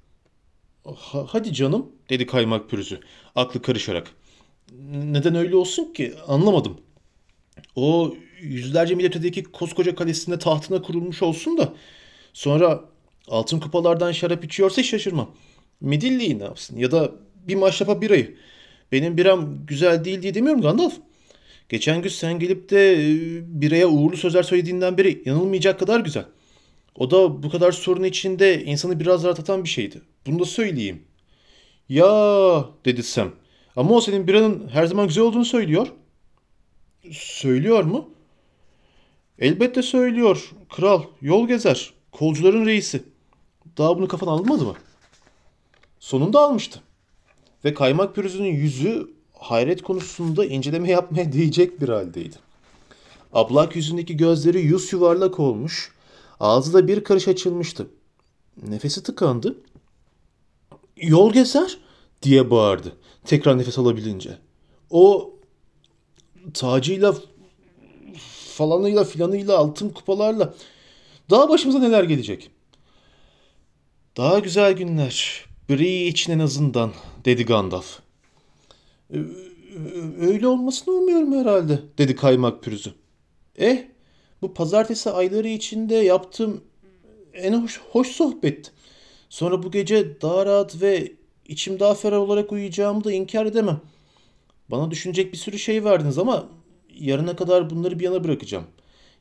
Ha- 0.85 1.27
hadi 1.29 1.53
canım 1.53 1.93
dedi 2.11 2.27
kaymak 2.27 2.71
pürüzü 2.71 3.01
aklı 3.35 3.63
karışarak. 3.63 4.11
Neden 4.93 5.35
öyle 5.35 5.57
olsun 5.57 5.93
ki 5.93 6.15
anlamadım. 6.27 6.81
O 7.77 8.15
yüzlerce 8.41 8.95
mil 8.95 9.05
ötedeki 9.05 9.45
koskoca 9.45 9.95
kalesinde 9.95 10.39
tahtına 10.39 10.83
kurulmuş 10.83 11.23
olsun 11.23 11.59
da 11.59 11.75
sonra 12.33 12.85
altın 13.29 13.61
kupalardan 13.61 14.13
şarap 14.13 14.45
içiyorsa 14.45 14.83
hiç 14.83 14.91
şaşırmam. 14.91 15.31
Midilli'yi 15.81 16.39
ne 16.39 16.45
yapsın 16.45 16.77
ya 16.77 16.93
da 16.93 17.13
bir 17.49 17.55
maşrapa 17.55 18.01
birayı. 18.01 18.37
Benim 18.93 19.17
biram 19.17 19.67
güzel 19.67 20.05
değil 20.05 20.23
diye 20.23 20.35
demiyorum 20.35 20.63
Gandalf. 20.63 20.95
Geçen 21.69 22.03
gün 22.03 22.09
sen 22.09 22.39
gelip 22.39 22.71
de 22.71 22.93
e, 22.93 23.07
biraya 23.61 23.89
uğurlu 23.89 24.17
sözler 24.17 24.43
söylediğinden 24.43 24.99
beri 24.99 25.23
yanılmayacak 25.25 25.81
kadar 25.81 26.01
güzel. 26.01 26.25
O 26.97 27.11
da 27.11 27.43
bu 27.43 27.51
kadar 27.51 27.73
sorun 27.73 28.05
içinde 28.05 28.65
insanı 28.65 29.01
biraz 29.01 29.25
rahatlatan 29.25 29.65
bir 29.65 29.69
şeydi. 29.69 30.03
Bunu 30.27 30.39
da 30.39 30.45
söyleyeyim. 30.45 31.03
Ya 31.89 32.65
dedi 32.85 33.03
Sam. 33.03 33.33
Ama 33.77 33.95
o 33.95 34.01
senin 34.01 34.27
biranın 34.27 34.69
her 34.69 34.87
zaman 34.87 35.07
güzel 35.07 35.25
olduğunu 35.25 35.45
söylüyor. 35.45 35.89
Söylüyor 37.13 37.85
mu? 37.85 38.11
Elbette 39.39 39.83
söylüyor. 39.83 40.51
Kral, 40.71 41.03
yol 41.21 41.49
gezer. 41.49 41.93
Kolcuların 42.13 42.67
reisi. 42.67 43.03
Daha 43.79 43.99
bunu 43.99 44.09
kafana 44.09 44.31
almadı 44.31 44.65
mı? 44.65 44.75
Sonunda 46.01 46.41
almıştı. 46.41 46.81
Ve 47.65 47.75
kaymak 47.75 48.15
pürüzünün 48.15 48.55
yüzü 48.55 49.11
hayret 49.33 49.83
konusunda 49.83 50.45
inceleme 50.45 50.91
yapmaya 50.91 51.33
değecek 51.33 51.81
bir 51.81 51.89
haldeydi. 51.89 52.37
Ablak 53.33 53.77
yüzündeki 53.77 54.17
gözleri 54.17 54.61
yüz 54.61 54.93
yuvarlak 54.93 55.41
olmuş, 55.41 55.93
ağzı 56.41 56.75
da 56.75 56.89
bir 56.89 57.05
karış 57.05 57.29
açılmıştı. 57.29 57.87
Nefesi 58.69 59.03
tıkandı. 59.03 59.57
Yol 60.97 61.33
gezer 61.33 61.79
diye 62.23 62.51
bağırdı. 62.51 62.93
Tekrar 63.25 63.59
nefes 63.59 63.79
alabilince. 63.79 64.39
O 64.91 65.35
tacıyla 66.55 67.15
falanıyla 68.57 69.05
filanıyla 69.05 69.59
altın 69.59 69.89
kupalarla 69.89 70.55
daha 71.31 71.49
başımıza 71.49 71.79
neler 71.79 72.05
gelecek? 72.05 72.51
Daha 74.17 74.39
güzel 74.39 74.73
günler. 74.73 75.45
Bree 75.71 76.07
için 76.07 76.33
en 76.33 76.39
azından 76.39 76.93
dedi 77.25 77.45
Gandalf. 77.47 77.99
"Ö- 79.11 79.19
ö- 79.21 80.27
Öyle 80.27 80.47
olmasını 80.47 80.95
umuyorum 80.95 81.33
herhalde 81.41 81.79
dedi 81.99 82.17
kaymak 82.17 82.63
pürüzü. 82.63 82.93
Eh 83.57 83.85
bu 84.43 84.55
pazartesi 84.55 85.11
ayları 85.11 85.49
içinde 85.49 85.95
yaptığım 85.95 86.65
en 87.35 87.63
hoş, 87.63 87.81
hoş 87.93 88.09
sohbetti. 88.09 88.71
Sonra 89.29 89.63
bu 89.63 89.71
gece 89.71 90.21
daha 90.21 90.47
rahat 90.47 90.83
ve 90.83 91.13
içim 91.49 91.81
daha 91.81 91.95
ferah 91.95 92.19
olarak 92.19 92.53
uyuyacağımı 92.53 93.05
da 93.05 93.13
inkar 93.13 93.47
edemem. 93.47 93.81
Bana 94.71 94.91
düşünecek 94.91 95.33
bir 95.33 95.39
sürü 95.39 95.59
şey 95.59 95.85
verdiniz 95.85 96.19
ama 96.19 96.49
yarına 96.99 97.37
kadar 97.37 97.71
bunları 97.71 97.99
bir 97.99 98.05
yana 98.05 98.25
bırakacağım. 98.25 98.65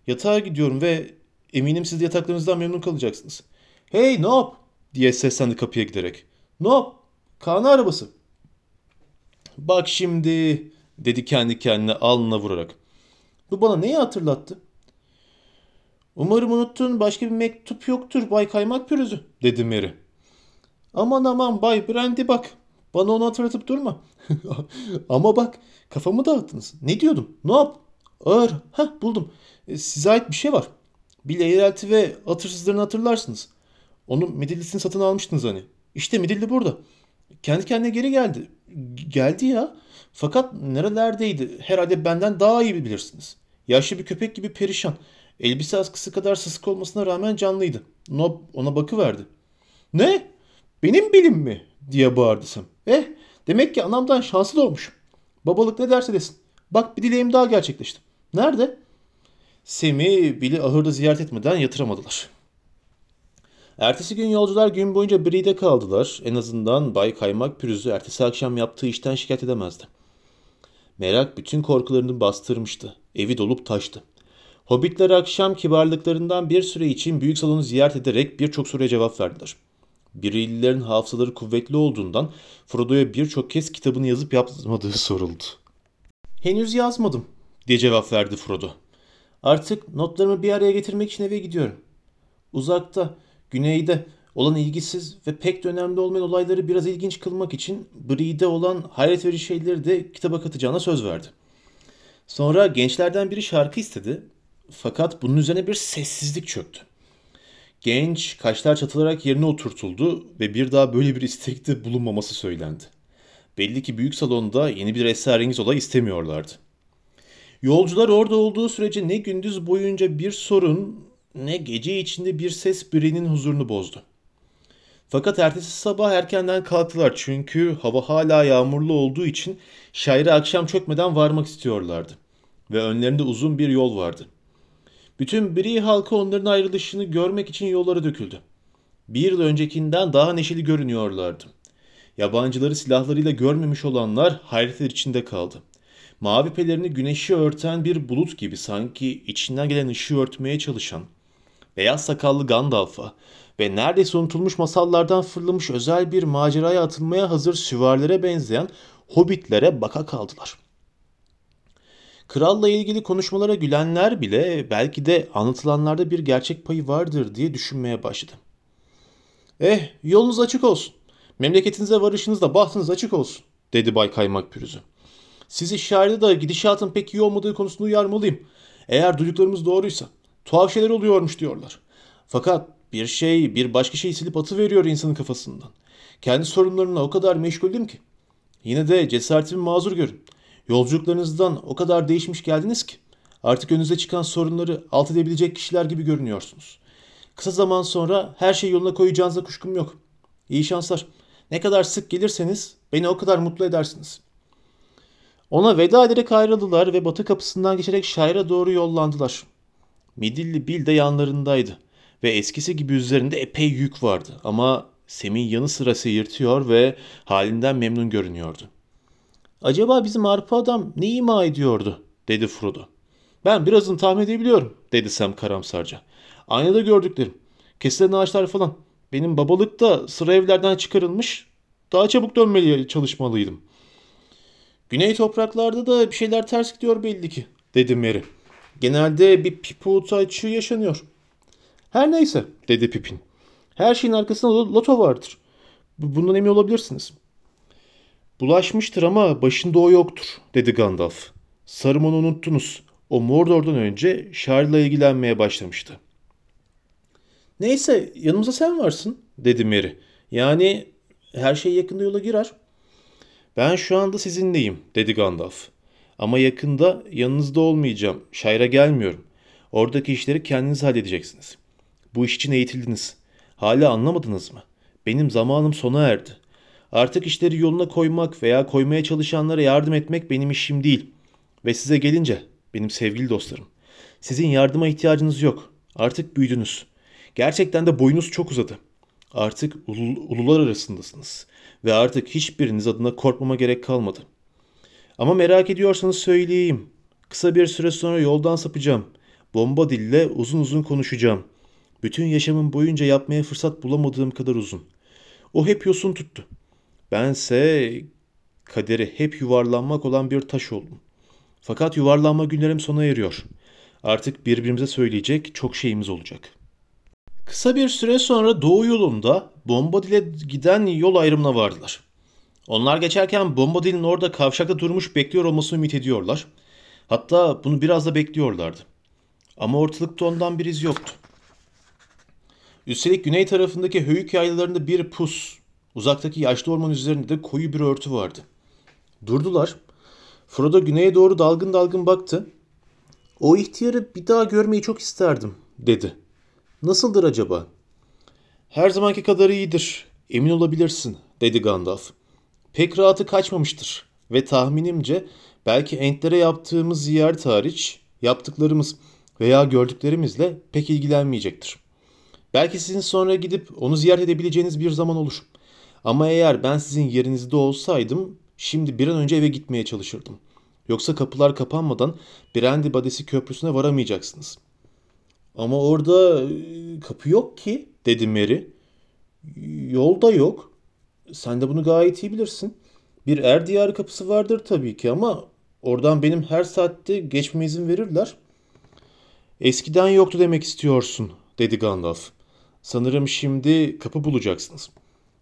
Yatağa 0.07 0.39
gidiyorum 0.39 0.81
ve 0.81 1.13
eminim 1.53 1.85
siz 1.85 1.99
de 1.99 2.03
yataklarınızdan 2.03 2.57
memnun 2.57 2.81
kalacaksınız. 2.81 3.43
Hey 3.91 4.21
yap? 4.21 4.55
Diye 4.93 5.13
seslendi 5.13 5.55
kapıya 5.55 5.85
giderek. 5.85 6.25
Ne 6.59 6.69
yap? 6.69 6.95
Kaan 7.39 7.63
arabası. 7.63 8.09
Bak 9.57 9.87
şimdi 9.87 10.71
dedi 10.97 11.25
kendi 11.25 11.59
kendine 11.59 11.93
alnına 11.93 12.39
vurarak. 12.39 12.75
Bu 13.51 13.61
bana 13.61 13.75
neyi 13.75 13.95
hatırlattı? 13.95 14.59
Umarım 16.15 16.51
unuttun 16.51 16.99
başka 16.99 17.25
bir 17.25 17.31
mektup 17.31 17.87
yoktur 17.87 18.29
Bay 18.31 18.47
Kaymak 18.49 18.89
Pürüzü 18.89 19.23
dedi 19.43 19.65
Mary. 19.65 19.89
Aman 20.93 21.23
aman 21.23 21.61
Bay 21.61 21.87
Brandy 21.87 22.27
bak. 22.27 22.49
Bana 22.93 23.11
onu 23.11 23.25
hatırlatıp 23.25 23.67
durma. 23.67 24.01
Ama 25.09 25.35
bak 25.35 25.59
kafamı 25.89 26.25
dağıttınız. 26.25 26.73
Ne 26.81 26.99
diyordum? 26.99 27.37
Ne 27.43 27.53
yap? 27.53 27.79
Ağır. 28.25 28.51
Heh 28.71 28.87
buldum. 29.01 29.31
E, 29.67 29.77
size 29.77 30.11
ait 30.11 30.29
bir 30.29 30.35
şey 30.35 30.53
var. 30.53 30.67
Bill 31.25 31.39
Eğrelti 31.39 31.89
ve 31.89 32.15
atırsızlarını 32.27 32.81
hatırlarsınız. 32.81 33.49
Onun 34.07 34.37
midillisini 34.37 34.81
satın 34.81 34.99
almıştınız 34.99 35.43
hani. 35.43 35.61
İşte 35.95 36.17
midilli 36.17 36.49
burada. 36.49 36.77
Kendi 37.43 37.65
kendine 37.65 37.89
geri 37.89 38.11
geldi. 38.11 38.47
Geldi 39.09 39.45
ya. 39.45 39.75
Fakat 40.13 40.53
nerelerdeydi? 40.53 41.59
Herhalde 41.59 42.05
benden 42.05 42.39
daha 42.39 42.63
iyi 42.63 42.75
bilirsiniz. 42.75 43.37
Yaşlı 43.67 43.97
bir 43.97 44.05
köpek 44.05 44.35
gibi 44.35 44.53
perişan. 44.53 44.93
Elbise 45.39 45.77
askısı 45.77 46.11
kadar 46.11 46.35
sısık 46.35 46.67
olmasına 46.67 47.05
rağmen 47.05 47.35
canlıydı. 47.35 47.83
Nob 48.09 48.39
ona 48.53 48.75
bakıverdi. 48.75 49.21
Ne? 49.93 50.27
Benim 50.83 51.13
bilim 51.13 51.37
mi? 51.37 51.63
diye 51.91 52.15
bağırdı 52.15 52.45
Sam. 52.45 52.65
Eh 52.87 53.03
demek 53.47 53.75
ki 53.75 53.83
anamdan 53.83 54.21
şanslı 54.21 54.61
doğmuş. 54.61 54.93
Babalık 55.45 55.79
ne 55.79 55.89
derse 55.89 56.13
desin. 56.13 56.35
Bak 56.71 56.97
bir 56.97 57.03
dileğim 57.03 57.33
daha 57.33 57.45
gerçekleşti. 57.45 57.99
Nerede? 58.33 58.77
Sem'i 59.63 60.41
Bill'i 60.41 60.61
ahırda 60.61 60.91
ziyaret 60.91 61.21
etmeden 61.21 61.57
yatıramadılar. 61.57 62.29
Ertesi 63.77 64.15
gün 64.15 64.27
yolcular 64.27 64.67
gün 64.67 64.95
boyunca 64.95 65.25
Bree'de 65.25 65.55
kaldılar. 65.55 66.21
En 66.23 66.35
azından 66.35 66.95
Bay 66.95 67.15
Kaymak 67.15 67.59
Pürüz'ü 67.59 67.89
ertesi 67.89 68.25
akşam 68.25 68.57
yaptığı 68.57 68.87
işten 68.87 69.15
şikayet 69.15 69.43
edemezdi. 69.43 69.83
Merak 70.97 71.37
bütün 71.37 71.61
korkularını 71.61 72.19
bastırmıştı. 72.19 72.95
Evi 73.15 73.37
dolup 73.37 73.65
taştı. 73.65 74.03
Hobbitler 74.65 75.09
akşam 75.09 75.55
kibarlıklarından 75.55 76.49
bir 76.49 76.61
süre 76.61 76.87
için 76.87 77.21
büyük 77.21 77.37
salonu 77.37 77.63
ziyaret 77.63 77.95
ederek 77.95 78.39
birçok 78.39 78.67
soruya 78.67 78.89
cevap 78.89 79.19
verdiler. 79.19 79.55
Bireylilerin 80.13 80.81
hafızaları 80.81 81.33
kuvvetli 81.33 81.77
olduğundan 81.77 82.31
Frodo'ya 82.65 83.13
birçok 83.13 83.49
kez 83.49 83.71
kitabını 83.71 84.07
yazıp 84.07 84.33
yapmadığı 84.33 84.91
soruldu. 84.91 85.43
Henüz 86.41 86.73
yazmadım 86.73 87.25
diye 87.67 87.77
cevap 87.77 88.13
verdi 88.13 88.35
Frodo. 88.35 88.69
Artık 89.43 89.95
notlarımı 89.95 90.43
bir 90.43 90.53
araya 90.53 90.71
getirmek 90.71 91.11
için 91.11 91.23
eve 91.23 91.37
gidiyorum. 91.39 91.75
Uzakta, 92.53 93.15
güneyde 93.53 94.05
olan 94.35 94.55
ilgisiz 94.55 95.17
ve 95.27 95.35
pek 95.35 95.63
de 95.63 95.67
önemli 95.67 95.99
olmayan 95.99 96.23
olayları 96.23 96.67
biraz 96.67 96.87
ilginç 96.87 97.19
kılmak 97.19 97.53
için 97.53 97.87
Bree'de 98.09 98.47
olan 98.47 98.85
hayret 98.91 99.25
verici 99.25 99.45
şeyleri 99.45 99.83
de 99.83 100.11
kitaba 100.11 100.41
katacağına 100.41 100.79
söz 100.79 101.05
verdi. 101.05 101.27
Sonra 102.27 102.67
gençlerden 102.67 103.31
biri 103.31 103.41
şarkı 103.41 103.79
istedi. 103.79 104.23
Fakat 104.69 105.21
bunun 105.21 105.37
üzerine 105.37 105.67
bir 105.67 105.73
sessizlik 105.73 106.47
çöktü. 106.47 106.79
Genç 107.81 108.37
kaşlar 108.37 108.75
çatılarak 108.75 109.25
yerine 109.25 109.45
oturtuldu 109.45 110.25
ve 110.39 110.53
bir 110.53 110.71
daha 110.71 110.93
böyle 110.93 111.15
bir 111.15 111.21
istekte 111.21 111.85
bulunmaması 111.85 112.33
söylendi. 112.33 112.83
Belli 113.57 113.83
ki 113.83 113.97
büyük 113.97 114.15
salonda 114.15 114.69
yeni 114.69 114.95
bir 114.95 115.05
esrarengiz 115.05 115.59
olay 115.59 115.77
istemiyorlardı. 115.77 116.51
Yolcular 117.61 118.09
orada 118.09 118.35
olduğu 118.35 118.69
sürece 118.69 119.07
ne 119.07 119.17
gündüz 119.17 119.67
boyunca 119.67 120.19
bir 120.19 120.31
sorun 120.31 120.99
ne 121.35 121.57
gece 121.57 121.99
içinde 121.99 122.39
bir 122.39 122.49
ses 122.49 122.93
birinin 122.93 123.25
huzurunu 123.25 123.69
bozdu. 123.69 124.03
Fakat 125.09 125.39
ertesi 125.39 125.71
sabah 125.71 126.11
erkenden 126.11 126.63
kalktılar 126.63 127.13
çünkü 127.15 127.77
hava 127.81 128.01
hala 128.01 128.43
yağmurlu 128.43 128.93
olduğu 128.93 129.25
için 129.25 129.59
şaire 129.93 130.33
akşam 130.33 130.65
çökmeden 130.65 131.15
varmak 131.15 131.45
istiyorlardı. 131.45 132.13
Ve 132.71 132.81
önlerinde 132.81 133.23
uzun 133.23 133.57
bir 133.57 133.69
yol 133.69 133.97
vardı. 133.97 134.27
Bütün 135.19 135.55
Bree 135.55 135.79
halkı 135.79 136.15
onların 136.15 136.45
ayrılışını 136.45 137.03
görmek 137.03 137.49
için 137.49 137.65
yollara 137.65 138.03
döküldü. 138.03 138.39
Bir 139.07 139.31
yıl 139.31 139.39
öncekinden 139.41 140.13
daha 140.13 140.33
neşeli 140.33 140.63
görünüyorlardı. 140.63 141.43
Yabancıları 142.17 142.75
silahlarıyla 142.75 143.31
görmemiş 143.31 143.85
olanlar 143.85 144.39
hayretler 144.43 144.85
içinde 144.85 145.25
kaldı. 145.25 145.61
Mavi 146.19 146.53
pelerini 146.53 146.89
güneşi 146.89 147.35
örten 147.35 147.85
bir 147.85 148.09
bulut 148.09 148.37
gibi 148.37 148.57
sanki 148.57 149.23
içinden 149.27 149.69
gelen 149.69 149.87
ışığı 149.87 150.17
örtmeye 150.17 150.59
çalışan, 150.59 151.03
beyaz 151.77 152.05
sakallı 152.05 152.47
Gandalf'a 152.47 153.13
ve 153.59 153.75
neredeyse 153.75 154.17
unutulmuş 154.17 154.57
masallardan 154.57 155.21
fırlamış 155.21 155.69
özel 155.69 156.11
bir 156.11 156.23
maceraya 156.23 156.83
atılmaya 156.83 157.29
hazır 157.29 157.53
süvarilere 157.53 158.23
benzeyen 158.23 158.69
hobbitlere 159.07 159.81
baka 159.81 160.05
kaldılar. 160.05 160.57
Kralla 162.27 162.69
ilgili 162.69 163.03
konuşmalara 163.03 163.55
gülenler 163.55 164.21
bile 164.21 164.67
belki 164.69 165.05
de 165.05 165.27
anlatılanlarda 165.33 166.11
bir 166.11 166.19
gerçek 166.19 166.65
payı 166.65 166.87
vardır 166.87 167.35
diye 167.35 167.53
düşünmeye 167.53 168.03
başladı. 168.03 168.31
Eh 169.59 169.89
yolunuz 170.03 170.39
açık 170.39 170.63
olsun. 170.63 170.93
Memleketinize 171.39 172.01
varışınızda 172.01 172.53
bahtınız 172.53 172.89
açık 172.89 173.13
olsun 173.13 173.43
dedi 173.73 173.95
Bay 173.95 174.11
Kaymak 174.11 174.51
Pürüzü. 174.51 174.79
Sizi 175.47 175.79
şairde 175.79 176.21
de 176.21 176.33
gidişatın 176.33 176.91
pek 176.91 177.13
iyi 177.13 177.21
olmadığı 177.21 177.53
konusunda 177.53 177.83
uyarmalıyım. 177.83 178.39
Eğer 178.87 179.17
duyduklarımız 179.17 179.65
doğruysa 179.65 180.05
tuhaf 180.45 180.73
şeyler 180.73 180.89
oluyormuş 180.89 181.39
diyorlar. 181.39 181.79
Fakat 182.27 182.67
Bir 182.93 183.07
şey, 183.07 183.55
bir 183.55 183.73
başka 183.73 183.97
şey 183.97 184.13
silip 184.13 184.37
atıveriyor 184.37 184.85
insanın 184.85 185.13
kafasından. 185.13 185.69
Kendi 186.21 186.45
sorunlarına 186.45 187.03
o 187.03 187.09
kadar 187.09 187.35
meşguldüm 187.35 187.87
ki. 187.87 187.99
Yine 188.63 188.87
de 188.87 189.09
cesaretimi 189.09 189.61
mazur 189.61 189.91
görün. 189.91 190.23
Yolculuklarınızdan 190.67 191.69
o 191.69 191.75
kadar 191.75 192.07
değişmiş 192.07 192.43
geldiniz 192.43 192.83
ki. 192.83 192.95
Artık 193.43 193.71
önünüze 193.71 193.97
çıkan 193.97 194.21
sorunları 194.21 194.83
alt 194.91 195.11
edebilecek 195.11 195.55
kişiler 195.55 195.85
gibi 195.85 196.03
görünüyorsunuz. 196.03 196.79
Kısa 197.35 197.51
zaman 197.51 197.81
sonra 197.81 198.35
her 198.37 198.53
şeyi 198.53 198.73
yoluna 198.73 198.93
koyacağınıza 198.93 199.43
kuşkum 199.43 199.75
yok. 199.75 199.97
İyi 200.49 200.63
şanslar. 200.63 201.05
Ne 201.51 201.59
kadar 201.59 201.83
sık 201.83 202.09
gelirseniz 202.09 202.75
beni 202.93 203.07
o 203.07 203.17
kadar 203.17 203.37
mutlu 203.37 203.65
edersiniz. 203.65 204.21
Ona 205.51 205.77
veda 205.77 206.05
ederek 206.05 206.31
ayrıldılar 206.31 206.93
ve 206.93 207.05
batı 207.05 207.25
kapısından 207.25 207.77
geçerek 207.77 208.05
şaira 208.05 208.49
doğru 208.49 208.71
yollandılar. 208.71 209.43
Midilli 210.15 210.67
Bil 210.67 210.85
de 210.85 210.91
yanlarındaydı 210.91 211.79
ve 212.23 212.31
eskisi 212.31 212.75
gibi 212.75 212.93
üzerinde 212.93 213.41
epey 213.41 213.67
yük 213.67 214.03
vardı 214.03 214.41
ama 214.43 214.93
Semih 215.07 215.51
yanı 215.51 215.69
sıra 215.69 215.95
seyirtiyor 215.95 216.69
ve 216.69 216.95
halinden 217.25 217.75
memnun 217.75 218.09
görünüyordu. 218.09 218.61
Acaba 219.61 220.03
bizim 220.03 220.25
arpa 220.25 220.57
adam 220.57 220.93
ne 220.95 221.09
ima 221.09 221.45
ediyordu? 221.45 222.03
dedi 222.27 222.47
Frodo. 222.47 222.85
Ben 223.45 223.65
birazını 223.65 223.97
tahmin 223.97 224.23
edebiliyorum 224.23 224.77
dedi 224.91 225.09
Sam 225.09 225.35
karamsarca. 225.35 226.01
Aynada 226.47 226.81
gördüklerim. 226.81 227.33
Kesilen 227.79 228.11
ağaçlar 228.11 228.47
falan. 228.47 228.73
Benim 229.11 229.37
babalıkta 229.37 230.07
sıra 230.07 230.33
evlerden 230.33 230.75
çıkarılmış. 230.75 231.47
Daha 231.91 232.07
çabuk 232.07 232.35
dönmeli 232.35 232.87
çalışmalıydım. 232.87 233.61
Güney 234.89 235.15
topraklarda 235.15 235.85
da 235.85 236.11
bir 236.11 236.15
şeyler 236.15 236.47
ters 236.47 236.73
gidiyor 236.73 237.03
belli 237.03 237.29
ki 237.29 237.45
dedi 237.75 237.95
Mary. 237.95 238.21
Genelde 238.83 239.43
bir 239.43 239.55
piput 239.61 240.13
açığı 240.13 240.47
yaşanıyor. 240.47 241.03
Her 241.89 242.11
neyse 242.11 242.45
dedi 242.67 242.89
Pipin. 242.89 243.19
Her 243.75 243.95
şeyin 243.95 244.13
arkasında 244.13 244.51
lo- 244.51 244.73
loto 244.73 244.99
vardır. 244.99 245.37
Bu- 245.99 246.15
Bundan 246.15 246.35
emin 246.35 246.49
olabilirsiniz. 246.49 247.13
Bulaşmıştır 248.39 249.03
ama 249.03 249.41
başında 249.41 249.79
o 249.79 249.91
yoktur 249.91 250.25
dedi 250.55 250.71
Gandalf. 250.71 251.31
Saruman'ı 251.65 252.15
unuttunuz. 252.15 252.83
O 253.09 253.21
Mordor'dan 253.21 253.75
önce 253.75 254.29
Şarl'la 254.33 254.79
ilgilenmeye 254.79 255.39
başlamıştı. 255.39 255.99
Neyse 257.59 258.13
yanımıza 258.15 258.51
sen 258.51 258.79
varsın 258.79 259.17
dedi 259.37 259.65
Mary. 259.65 259.91
Yani 260.31 260.85
her 261.35 261.55
şey 261.55 261.73
yakında 261.73 262.03
yola 262.03 262.19
girer. 262.19 262.51
Ben 263.57 263.75
şu 263.75 263.97
anda 263.97 264.17
sizinleyim 264.17 264.77
dedi 264.95 265.13
Gandalf. 265.13 265.72
Ama 266.23 266.39
yakında 266.39 267.03
yanınızda 267.11 267.61
olmayacağım. 267.61 268.23
Şair'e 268.31 268.67
gelmiyorum. 268.67 269.23
Oradaki 269.71 270.13
işleri 270.13 270.43
kendiniz 270.43 270.83
halledeceksiniz. 270.83 271.57
Bu 272.15 272.25
iş 272.25 272.35
için 272.35 272.51
eğitildiniz. 272.51 273.17
Hala 273.55 273.89
anlamadınız 273.89 274.53
mı? 274.53 274.63
Benim 275.05 275.31
zamanım 275.31 275.73
sona 275.73 276.07
erdi. 276.07 276.29
Artık 276.91 277.27
işleri 277.27 277.57
yoluna 277.57 277.87
koymak 277.87 278.43
veya 278.43 278.65
koymaya 278.65 279.03
çalışanlara 279.03 279.61
yardım 279.61 279.93
etmek 279.93 280.29
benim 280.29 280.51
işim 280.51 280.83
değil. 280.83 281.05
Ve 281.65 281.73
size 281.73 281.97
gelince 281.97 282.41
benim 282.73 282.89
sevgili 282.89 283.29
dostlarım. 283.29 283.65
Sizin 284.21 284.47
yardıma 284.47 284.87
ihtiyacınız 284.87 285.41
yok. 285.41 285.73
Artık 285.95 286.37
büyüdünüz. 286.37 286.85
Gerçekten 287.35 287.87
de 287.87 287.99
boyunuz 287.99 288.31
çok 288.31 288.51
uzadı. 288.51 288.77
Artık 289.33 289.75
ulu- 289.87 290.19
ulular 290.27 290.59
arasındasınız. 290.59 291.47
Ve 291.85 291.93
artık 291.93 292.27
hiçbiriniz 292.27 292.87
adına 292.87 293.15
korkmama 293.15 293.55
gerek 293.55 293.83
kalmadı. 293.83 294.19
Ama 295.17 295.33
merak 295.33 295.69
ediyorsanız 295.69 296.15
söyleyeyim. 296.15 296.89
Kısa 297.29 297.55
bir 297.55 297.67
süre 297.67 297.91
sonra 297.91 298.19
yoldan 298.19 298.55
sapacağım. 298.55 299.05
Bomba 299.53 299.89
dille 299.89 300.27
uzun 300.27 300.59
uzun 300.59 300.83
konuşacağım. 300.83 301.43
Bütün 302.03 302.25
yaşamım 302.25 302.73
boyunca 302.73 303.05
yapmaya 303.05 303.43
fırsat 303.43 303.83
bulamadığım 303.83 304.31
kadar 304.31 304.55
uzun. 304.55 304.83
O 305.53 305.67
hep 305.67 305.85
yosun 305.85 306.13
tuttu. 306.13 306.45
Bense 307.11 308.01
kaderi 308.63 309.13
hep 309.17 309.41
yuvarlanmak 309.41 310.05
olan 310.05 310.31
bir 310.31 310.41
taş 310.41 310.71
oldum. 310.71 310.99
Fakat 311.61 311.97
yuvarlanma 311.97 312.45
günlerim 312.45 312.79
sona 312.79 313.05
eriyor. 313.05 313.43
Artık 314.03 314.45
birbirimize 314.45 314.87
söyleyecek 314.87 315.55
çok 315.55 315.75
şeyimiz 315.75 316.09
olacak. 316.09 316.49
Kısa 317.45 317.75
bir 317.75 317.89
süre 317.89 318.19
sonra 318.19 318.61
Doğu 318.61 318.85
yolunda 318.85 319.49
Bombadil'e 319.65 320.19
giden 320.47 320.85
yol 320.85 321.15
ayrımına 321.15 321.55
vardılar. 321.55 321.99
Onlar 322.67 322.97
geçerken 322.97 323.57
Bombadil'in 323.57 324.03
orada 324.03 324.31
kavşakta 324.31 324.79
durmuş 324.79 325.15
bekliyor 325.15 325.45
olmasını 325.45 325.77
ümit 325.77 325.93
ediyorlar. 325.93 326.47
Hatta 327.07 327.63
bunu 327.63 327.81
biraz 327.81 328.05
da 328.05 328.15
bekliyorlardı. 328.15 328.79
Ama 329.57 329.79
ortalıkta 329.79 330.25
ondan 330.25 330.59
bir 330.59 330.65
iz 330.65 330.83
yoktu. 330.83 331.13
Üstelik 332.87 333.25
güney 333.25 333.45
tarafındaki 333.45 334.07
höyük 334.07 334.33
yaylalarında 334.33 334.87
bir 334.87 335.09
pus, 335.09 335.57
uzaktaki 335.95 336.41
yaşlı 336.41 336.71
orman 336.71 336.91
üzerinde 336.91 337.29
de 337.29 337.41
koyu 337.41 337.73
bir 337.73 337.79
örtü 337.79 338.11
vardı. 338.11 338.39
Durdular. 339.25 339.75
Frodo 340.47 340.85
güneye 340.85 341.15
doğru 341.15 341.39
dalgın 341.39 341.73
dalgın 341.73 342.05
baktı. 342.05 342.49
O 343.39 343.57
ihtiyarı 343.57 344.15
bir 344.15 344.27
daha 344.27 344.43
görmeyi 344.43 344.81
çok 344.81 344.99
isterdim, 344.99 345.55
dedi. 345.77 346.15
Nasıldır 346.83 347.23
acaba? 347.23 347.67
Her 348.69 348.89
zamanki 348.89 349.23
kadar 349.23 349.49
iyidir, 349.49 350.05
emin 350.29 350.49
olabilirsin, 350.49 351.17
dedi 351.41 351.61
Gandalf. 351.61 352.11
Pek 352.73 352.99
rahatı 352.99 353.25
kaçmamıştır 353.25 354.05
ve 354.31 354.45
tahminimce 354.45 355.25
belki 355.65 355.97
entlere 355.97 356.37
yaptığımız 356.37 357.03
ziyaret 357.03 357.45
hariç 357.45 357.99
yaptıklarımız 358.21 358.95
veya 359.39 359.63
gördüklerimizle 359.63 360.57
pek 360.71 360.89
ilgilenmeyecektir. 360.89 361.79
Belki 362.53 362.79
sizin 362.79 362.99
sonra 362.99 363.35
gidip 363.35 363.83
onu 363.83 363.97
ziyaret 363.97 364.23
edebileceğiniz 364.23 364.79
bir 364.79 364.91
zaman 364.91 365.17
olur. 365.17 365.43
Ama 366.03 366.29
eğer 366.29 366.63
ben 366.63 366.77
sizin 366.77 367.09
yerinizde 367.09 367.55
olsaydım 367.55 368.37
şimdi 368.57 368.99
bir 368.99 369.07
an 369.07 369.17
önce 369.17 369.35
eve 369.35 369.47
gitmeye 369.47 369.85
çalışırdım. 369.85 370.37
Yoksa 370.87 371.15
kapılar 371.15 371.55
kapanmadan 371.55 372.15
Brandy 372.55 372.93
Badesi 372.93 373.25
Köprüsü'ne 373.25 373.73
varamayacaksınız. 373.73 374.57
Ama 375.55 375.81
orada 375.81 376.43
e, 376.43 376.99
kapı 376.99 377.29
yok 377.29 377.57
ki 377.57 377.89
dedi 378.05 378.27
Mary. 378.27 378.63
Yol 379.89 380.21
da 380.21 380.31
yok. 380.31 380.72
Sen 381.33 381.61
de 381.61 381.69
bunu 381.69 381.83
gayet 381.83 382.23
iyi 382.23 382.31
bilirsin. 382.31 382.77
Bir 383.27 383.37
er 383.37 383.67
diyarı 383.67 383.93
kapısı 383.93 384.29
vardır 384.29 384.59
tabii 384.59 384.97
ki 384.97 385.11
ama 385.11 385.45
oradan 385.81 386.21
benim 386.21 386.43
her 386.43 386.63
saatte 386.63 387.19
geçmeme 387.19 387.65
izin 387.65 387.87
verirler. 387.87 388.35
Eskiden 389.61 390.07
yoktu 390.07 390.39
demek 390.39 390.63
istiyorsun, 390.63 391.31
dedi 391.59 391.79
Gandalf. 391.79 392.31
Sanırım 392.81 393.27
şimdi 393.27 393.99
kapı 393.99 394.23
bulacaksınız. 394.23 394.89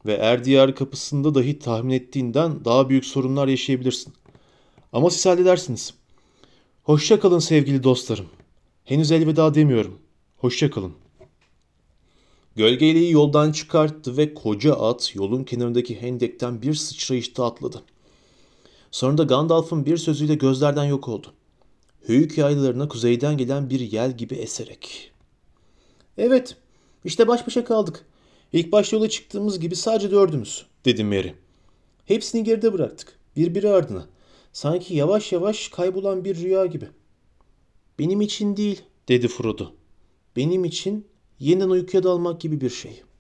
Ve 0.06 0.14
er 0.14 0.44
diyarı 0.44 0.76
kapısında 0.76 1.36
dahi 1.36 1.60
tahmin 1.60 1.94
ettiğinden 1.94 2.66
daha 2.66 2.90
büyük 2.90 3.06
sorunlar 3.06 3.48
yaşayabilirsin. 3.48 4.14
Ama 4.94 5.10
siz 5.10 5.26
halledersiniz. 5.26 5.94
Hoşça 6.84 7.20
kalın 7.20 7.40
sevgili 7.40 7.84
dostlarım. 7.84 8.26
Henüz 8.86 9.12
elveda 9.12 9.54
demiyorum. 9.54 10.00
Hoşça 10.38 10.72
kalın. 10.72 10.94
Gölgeliği 12.56 13.12
yoldan 13.12 13.52
çıkarttı 13.52 14.18
ve 14.18 14.34
koca 14.34 14.74
at 14.74 15.16
yolun 15.16 15.44
kenarındaki 15.44 16.02
hendekten 16.02 16.62
bir 16.62 16.74
sıçrayışta 16.74 17.46
atladı. 17.46 17.84
Sonra 18.92 19.18
da 19.18 19.24
Gandalf'ın 19.24 19.86
bir 19.86 19.98
sözüyle 19.98 20.36
gözlerden 20.36 20.84
yok 20.84 21.08
oldu. 21.08 21.34
Höyük 22.02 22.38
yaylalarına 22.38 22.88
kuzeyden 22.88 23.38
gelen 23.38 23.70
bir 23.70 23.80
yel 23.80 24.18
gibi 24.18 24.36
eserek. 24.36 25.12
Evet, 26.18 26.58
işte 27.06 27.28
baş 27.28 27.48
başa 27.48 27.64
kaldık. 27.64 28.06
İlk 28.54 28.72
başta 28.72 28.96
yola 28.96 29.10
çıktığımız 29.10 29.60
gibi 29.60 29.76
sadece 29.76 30.12
dördümüz, 30.12 30.66
dedi 30.86 31.04
Mary. 31.04 31.32
Hepsini 32.06 32.44
geride 32.44 32.74
bıraktık, 32.74 33.20
birbiri 33.36 33.70
ardına. 33.70 34.06
Sanki 34.54 34.96
yavaş 34.96 35.32
yavaş 35.32 35.68
kaybolan 35.68 36.26
bir 36.26 36.36
rüya 36.36 36.66
gibi. 36.66 36.90
Benim 38.00 38.22
için 38.22 38.58
değil, 38.58 38.82
dedi 39.08 39.28
Frodo. 39.28 39.72
Benim 40.36 40.66
için 40.66 41.08
yeniden 41.42 41.70
uykuya 41.70 42.04
dalmak 42.04 42.42
gibi 42.42 42.62
bir 42.62 42.70
şey.'' 42.70 43.11